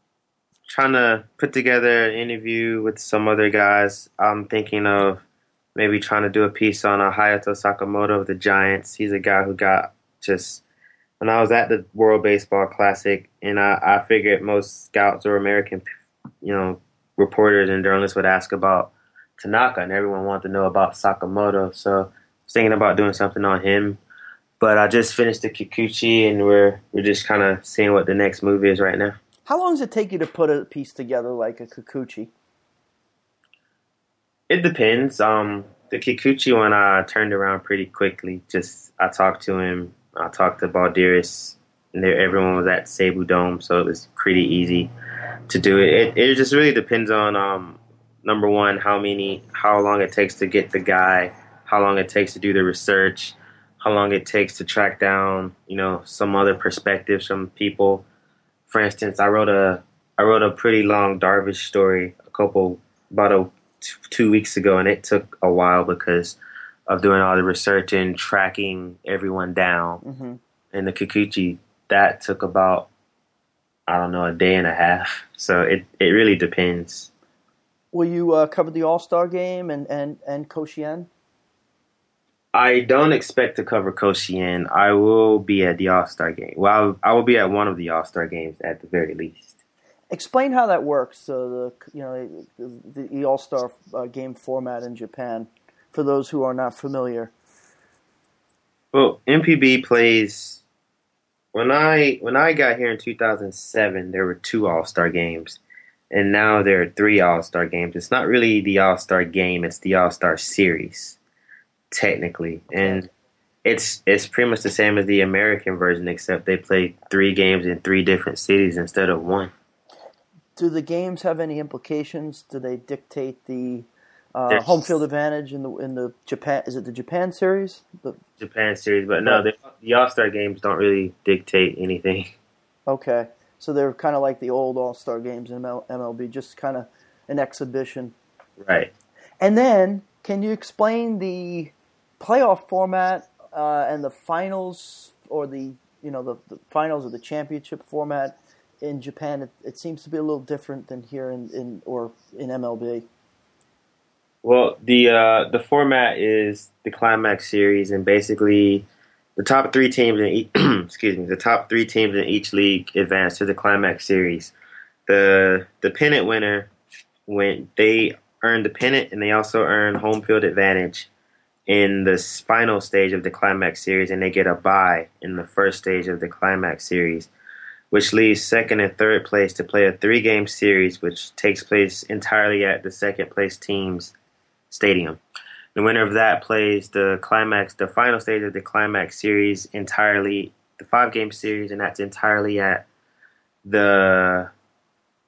trying 0.68 0.92
to 0.92 1.24
put 1.38 1.54
together 1.54 2.10
an 2.10 2.14
interview 2.14 2.82
with 2.82 2.98
some 2.98 3.26
other 3.26 3.48
guys. 3.48 4.10
I'm 4.18 4.44
thinking 4.44 4.86
of 4.86 5.18
maybe 5.76 6.00
trying 6.00 6.24
to 6.24 6.28
do 6.28 6.42
a 6.42 6.50
piece 6.50 6.84
on 6.84 7.00
uh, 7.00 7.10
Hayato 7.10 7.56
Sakamoto 7.56 8.20
of 8.20 8.26
the 8.26 8.34
Giants. 8.34 8.94
He's 8.94 9.12
a 9.12 9.18
guy 9.18 9.44
who 9.44 9.54
got 9.54 9.94
just 10.20 10.62
when 11.20 11.30
I 11.30 11.40
was 11.40 11.52
at 11.52 11.70
the 11.70 11.86
World 11.94 12.22
Baseball 12.22 12.66
Classic, 12.66 13.30
and 13.40 13.58
I, 13.58 13.78
I 13.82 14.04
figured 14.06 14.42
most 14.42 14.84
scouts 14.84 15.24
or 15.24 15.38
American, 15.38 15.80
you 16.42 16.52
know, 16.52 16.78
reporters 17.18 17.68
and 17.68 17.84
journalists 17.84 18.16
would 18.16 18.24
ask 18.24 18.52
about 18.52 18.92
Tanaka, 19.38 19.82
and 19.82 19.92
everyone 19.92 20.24
wanted 20.24 20.44
to 20.44 20.48
know 20.48 20.64
about 20.64 20.94
Sakamoto. 20.94 21.74
So 21.74 21.92
I 21.92 22.02
was 22.04 22.52
thinking 22.52 22.72
about 22.72 22.96
doing 22.96 23.12
something 23.12 23.44
on 23.44 23.62
him. 23.62 23.98
But 24.60 24.78
I 24.78 24.88
just 24.88 25.14
finished 25.14 25.42
the 25.42 25.50
Kikuchi, 25.50 26.28
and 26.28 26.44
we're 26.44 26.80
we're 26.92 27.04
just 27.04 27.26
kind 27.26 27.42
of 27.42 27.64
seeing 27.64 27.92
what 27.92 28.06
the 28.06 28.14
next 28.14 28.42
move 28.42 28.64
is 28.64 28.80
right 28.80 28.98
now. 28.98 29.14
How 29.44 29.58
long 29.58 29.74
does 29.74 29.82
it 29.82 29.92
take 29.92 30.10
you 30.10 30.18
to 30.18 30.26
put 30.26 30.50
a 30.50 30.64
piece 30.64 30.92
together 30.92 31.30
like 31.30 31.60
a 31.60 31.66
Kikuchi? 31.66 32.28
It 34.48 34.62
depends. 34.62 35.20
Um, 35.20 35.64
the 35.90 35.98
Kikuchi 35.98 36.56
one 36.56 36.72
I 36.72 37.02
turned 37.04 37.32
around 37.32 37.60
pretty 37.64 37.86
quickly. 37.86 38.42
Just 38.48 38.92
I 38.98 39.08
talked 39.08 39.42
to 39.44 39.58
him. 39.58 39.94
I 40.16 40.28
talked 40.28 40.60
to 40.60 40.92
there, 40.94 41.22
everyone 42.04 42.56
was 42.56 42.66
at 42.66 42.84
Seibu 42.84 43.26
Dome, 43.26 43.60
so 43.60 43.80
it 43.80 43.86
was 43.86 44.08
pretty 44.14 44.42
easy 44.42 44.90
to 45.48 45.58
do 45.58 45.78
it. 45.78 45.92
It, 45.92 46.18
it 46.18 46.34
just 46.36 46.52
really 46.52 46.72
depends 46.72 47.10
on 47.10 47.36
um, 47.36 47.78
number 48.22 48.48
one 48.48 48.78
how 48.78 48.98
many 48.98 49.42
how 49.52 49.80
long 49.80 50.00
it 50.00 50.12
takes 50.12 50.36
to 50.36 50.46
get 50.46 50.70
the 50.70 50.80
guy, 50.80 51.32
how 51.64 51.80
long 51.80 51.98
it 51.98 52.08
takes 52.08 52.32
to 52.34 52.38
do 52.38 52.52
the 52.52 52.62
research, 52.62 53.34
how 53.78 53.92
long 53.92 54.12
it 54.12 54.26
takes 54.26 54.56
to 54.58 54.64
track 54.64 55.00
down 55.00 55.54
you 55.66 55.76
know 55.76 56.02
some 56.04 56.36
other 56.36 56.54
perspectives 56.54 57.26
from 57.26 57.50
people. 57.50 58.04
For 58.66 58.80
instance, 58.80 59.18
I 59.18 59.28
wrote 59.28 59.48
a 59.48 59.82
I 60.18 60.22
wrote 60.22 60.42
a 60.42 60.50
pretty 60.50 60.82
long 60.82 61.20
Darvish 61.20 61.66
story 61.66 62.14
a 62.26 62.30
couple 62.30 62.78
about 63.10 63.32
a, 63.32 63.48
two 64.10 64.30
weeks 64.30 64.56
ago, 64.56 64.78
and 64.78 64.88
it 64.88 65.04
took 65.04 65.38
a 65.42 65.50
while 65.50 65.84
because 65.84 66.36
of 66.88 67.02
doing 67.02 67.20
all 67.20 67.36
the 67.36 67.44
research 67.44 67.92
and 67.92 68.16
tracking 68.16 68.98
everyone 69.06 69.54
down. 69.54 70.00
Mm-hmm. 70.00 70.34
And 70.72 70.86
the 70.86 70.92
Kikuchi 70.92 71.58
that 71.88 72.20
took 72.20 72.42
about 72.42 72.88
I 73.88 73.96
don't 73.98 74.12
know 74.12 74.26
a 74.26 74.32
day 74.32 74.54
and 74.54 74.66
a 74.66 74.74
half. 74.74 75.22
So 75.36 75.62
it 75.62 75.84
it 75.98 76.10
really 76.10 76.36
depends. 76.36 77.10
Will 77.92 78.08
you 78.08 78.32
uh, 78.32 78.46
cover 78.46 78.70
the 78.70 78.82
All 78.82 78.98
Star 78.98 79.26
game 79.26 79.70
and 79.70 79.86
and 79.88 80.18
and 80.26 80.48
Koshien? 80.48 81.06
I 82.52 82.80
don't 82.80 83.12
expect 83.12 83.56
to 83.56 83.64
cover 83.64 83.92
Koshien. 83.92 84.70
I 84.70 84.92
will 84.92 85.38
be 85.38 85.64
at 85.64 85.78
the 85.78 85.88
All 85.88 86.06
Star 86.06 86.32
game. 86.32 86.54
Well, 86.56 86.98
I 87.02 87.12
will 87.12 87.22
be 87.22 87.38
at 87.38 87.50
one 87.50 87.66
of 87.66 87.76
the 87.76 87.88
All 87.88 88.04
Star 88.04 88.26
games 88.26 88.60
at 88.62 88.80
the 88.80 88.86
very 88.86 89.14
least. 89.14 89.56
Explain 90.10 90.52
how 90.52 90.66
that 90.66 90.84
works. 90.84 91.18
So 91.18 91.48
the 91.48 91.92
you 91.94 92.02
know 92.02 92.46
the, 92.58 93.08
the 93.08 93.24
All 93.24 93.38
Star 93.38 93.72
uh, 93.94 94.04
game 94.04 94.34
format 94.34 94.82
in 94.82 94.96
Japan 94.96 95.46
for 95.92 96.02
those 96.02 96.28
who 96.28 96.42
are 96.42 96.54
not 96.54 96.74
familiar. 96.74 97.30
Well, 98.92 99.20
NPB 99.26 99.84
plays 99.84 100.62
when 101.52 101.70
I 101.70 102.18
when 102.20 102.36
I 102.36 102.52
got 102.52 102.78
here 102.78 102.90
in 102.90 102.98
2007. 102.98 104.10
There 104.10 104.24
were 104.24 104.34
two 104.34 104.68
All 104.68 104.84
Star 104.84 105.10
games, 105.10 105.58
and 106.10 106.32
now 106.32 106.62
there 106.62 106.82
are 106.82 106.90
three 106.90 107.20
All 107.20 107.42
Star 107.42 107.66
games. 107.66 107.96
It's 107.96 108.10
not 108.10 108.26
really 108.26 108.60
the 108.60 108.78
All 108.78 108.98
Star 108.98 109.24
game; 109.24 109.64
it's 109.64 109.78
the 109.78 109.94
All 109.94 110.10
Star 110.10 110.36
Series, 110.36 111.18
technically, 111.90 112.60
and 112.72 113.08
it's 113.64 114.02
it's 114.06 114.26
pretty 114.26 114.50
much 114.50 114.62
the 114.62 114.70
same 114.70 114.98
as 114.98 115.06
the 115.06 115.20
American 115.20 115.76
version, 115.76 116.08
except 116.08 116.46
they 116.46 116.56
play 116.56 116.96
three 117.10 117.34
games 117.34 117.66
in 117.66 117.80
three 117.80 118.02
different 118.02 118.38
cities 118.38 118.76
instead 118.76 119.10
of 119.10 119.22
one. 119.22 119.52
Do 120.56 120.68
the 120.68 120.82
games 120.82 121.22
have 121.22 121.38
any 121.38 121.60
implications? 121.60 122.42
Do 122.42 122.58
they 122.58 122.76
dictate 122.76 123.44
the 123.46 123.84
uh, 124.38 124.62
home 124.62 124.82
field 124.82 125.02
advantage 125.02 125.52
in 125.52 125.62
the 125.62 125.76
in 125.78 125.94
the 125.94 126.12
Japan? 126.24 126.62
Is 126.66 126.76
it 126.76 126.84
the 126.84 126.92
Japan 126.92 127.32
series? 127.32 127.82
The, 128.02 128.14
Japan 128.38 128.76
series, 128.76 129.08
but 129.08 129.24
no, 129.24 129.42
the, 129.42 129.52
the 129.82 129.94
All 129.94 130.08
Star 130.08 130.30
games 130.30 130.60
don't 130.60 130.76
really 130.76 131.12
dictate 131.24 131.76
anything. 131.78 132.28
okay, 132.88 133.28
so 133.58 133.72
they're 133.72 133.92
kind 133.92 134.14
of 134.14 134.22
like 134.22 134.38
the 134.38 134.50
old 134.50 134.76
All 134.76 134.94
Star 134.94 135.18
games 135.18 135.50
in 135.50 135.62
MLB, 135.62 136.30
just 136.30 136.56
kind 136.56 136.76
of 136.76 136.86
an 137.26 137.38
exhibition. 137.38 138.14
Right. 138.56 138.92
And 139.40 139.58
then, 139.58 140.02
can 140.22 140.42
you 140.42 140.52
explain 140.52 141.18
the 141.18 141.72
playoff 142.20 142.68
format 142.68 143.30
uh, 143.52 143.86
and 143.88 144.04
the 144.04 144.10
finals, 144.10 145.12
or 145.28 145.48
the 145.48 145.72
you 146.02 146.10
know 146.12 146.22
the, 146.22 146.36
the 146.48 146.60
finals 146.70 147.04
or 147.04 147.10
the 147.10 147.18
championship 147.18 147.82
format 147.82 148.38
in 148.80 149.00
Japan? 149.00 149.42
It, 149.42 149.50
it 149.64 149.78
seems 149.78 150.04
to 150.04 150.10
be 150.10 150.16
a 150.16 150.22
little 150.22 150.40
different 150.40 150.86
than 150.86 151.02
here 151.02 151.32
in, 151.32 151.50
in 151.50 151.82
or 151.84 152.12
in 152.36 152.50
MLB. 152.50 153.02
Well, 154.42 154.78
the 154.82 155.10
uh, 155.10 155.48
the 155.50 155.58
format 155.58 156.18
is 156.18 156.70
the 156.84 156.90
climax 156.90 157.50
series, 157.50 157.90
and 157.90 158.04
basically 158.04 158.86
the 159.36 159.42
top 159.42 159.72
three 159.72 159.90
teams 159.90 160.20
in 160.20 160.26
each, 160.26 160.50
excuse 160.84 161.16
me, 161.16 161.26
the 161.26 161.36
top 161.36 161.68
three 161.68 161.84
teams 161.84 162.14
in 162.14 162.24
each 162.24 162.52
league 162.52 162.90
advance 162.96 163.38
to 163.38 163.44
the 163.44 163.54
climax 163.54 164.06
series. 164.06 164.52
The 165.08 165.66
the 165.80 165.90
pennant 165.90 166.26
winner 166.26 166.70
went. 167.26 167.74
They 167.76 168.16
earn 168.42 168.62
the 168.62 168.70
pennant, 168.70 169.12
and 169.12 169.20
they 169.20 169.32
also 169.32 169.62
earn 169.62 169.96
home 169.96 170.22
field 170.22 170.44
advantage 170.44 171.08
in 171.66 172.04
the 172.04 172.16
final 172.46 172.80
stage 172.80 173.12
of 173.12 173.24
the 173.24 173.30
climax 173.30 173.82
series, 173.82 174.10
and 174.10 174.22
they 174.22 174.30
get 174.30 174.46
a 174.46 174.54
bye 174.54 175.08
in 175.20 175.36
the 175.36 175.46
first 175.46 175.78
stage 175.78 176.06
of 176.06 176.20
the 176.20 176.28
climax 176.28 176.84
series, 176.84 177.28
which 177.90 178.12
leaves 178.12 178.42
second 178.42 178.80
and 178.80 178.96
third 178.96 179.24
place 179.24 179.52
to 179.54 179.64
play 179.64 179.86
a 179.86 179.92
three 179.92 180.20
game 180.20 180.46
series, 180.46 181.02
which 181.02 181.34
takes 181.34 181.64
place 181.64 182.04
entirely 182.04 182.64
at 182.64 182.84
the 182.84 182.90
second 182.90 183.30
place 183.30 183.56
team's 183.56 184.14
stadium. 184.70 185.18
The 185.74 185.82
winner 185.82 186.02
of 186.02 186.14
that 186.14 186.42
plays 186.42 186.88
the 186.88 187.18
climax, 187.22 187.74
the 187.74 187.86
final 187.86 188.20
stage 188.20 188.42
of 188.42 188.52
the 188.52 188.60
climax 188.60 189.20
series 189.20 189.66
entirely, 189.66 190.52
the 190.78 190.84
five 190.84 191.12
game 191.12 191.30
series, 191.30 191.70
and 191.70 191.80
that's 191.80 192.00
entirely 192.00 192.58
at 192.60 192.86
the 193.64 194.50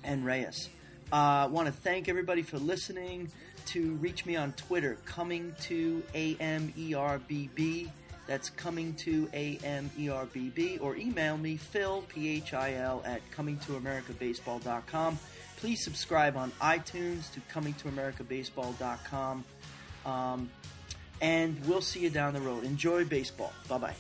and 0.05 0.23
Reyes. 0.23 0.69
I 1.11 1.45
uh, 1.45 1.49
want 1.49 1.69
to 1.69 1.73
thank 1.73 2.07
everybody 2.07 2.43
for 2.43 2.59
listening. 2.59 3.31
To 3.69 3.95
reach 3.95 4.27
me 4.27 4.37
on 4.37 4.53
Twitter, 4.53 4.99
coming 5.07 5.55
to 5.63 6.03
AMERBB 6.15 7.91
that's 8.27 8.51
coming 8.51 8.95
to 8.95 9.27
AMERBB 9.29 10.81
or 10.81 10.97
email 10.97 11.37
me, 11.37 11.57
Phil, 11.57 12.05
P-H-I-L, 12.09 13.03
at 13.05 13.21
comingtoamericabaseball.com. 13.31 15.19
Please 15.59 15.83
subscribe 15.83 16.37
on 16.37 16.51
iTunes 16.61 17.33
to 17.33 17.41
comingtoamericabaseball.com. 17.53 19.45
Um, 20.05 20.51
and 21.21 21.65
we'll 21.67 21.81
see 21.81 22.01
you 22.01 22.11
down 22.11 22.35
the 22.35 22.41
road. 22.41 22.65
Enjoy 22.65 23.05
baseball. 23.05 23.53
Bye 23.69 23.79
bye. 23.79 23.97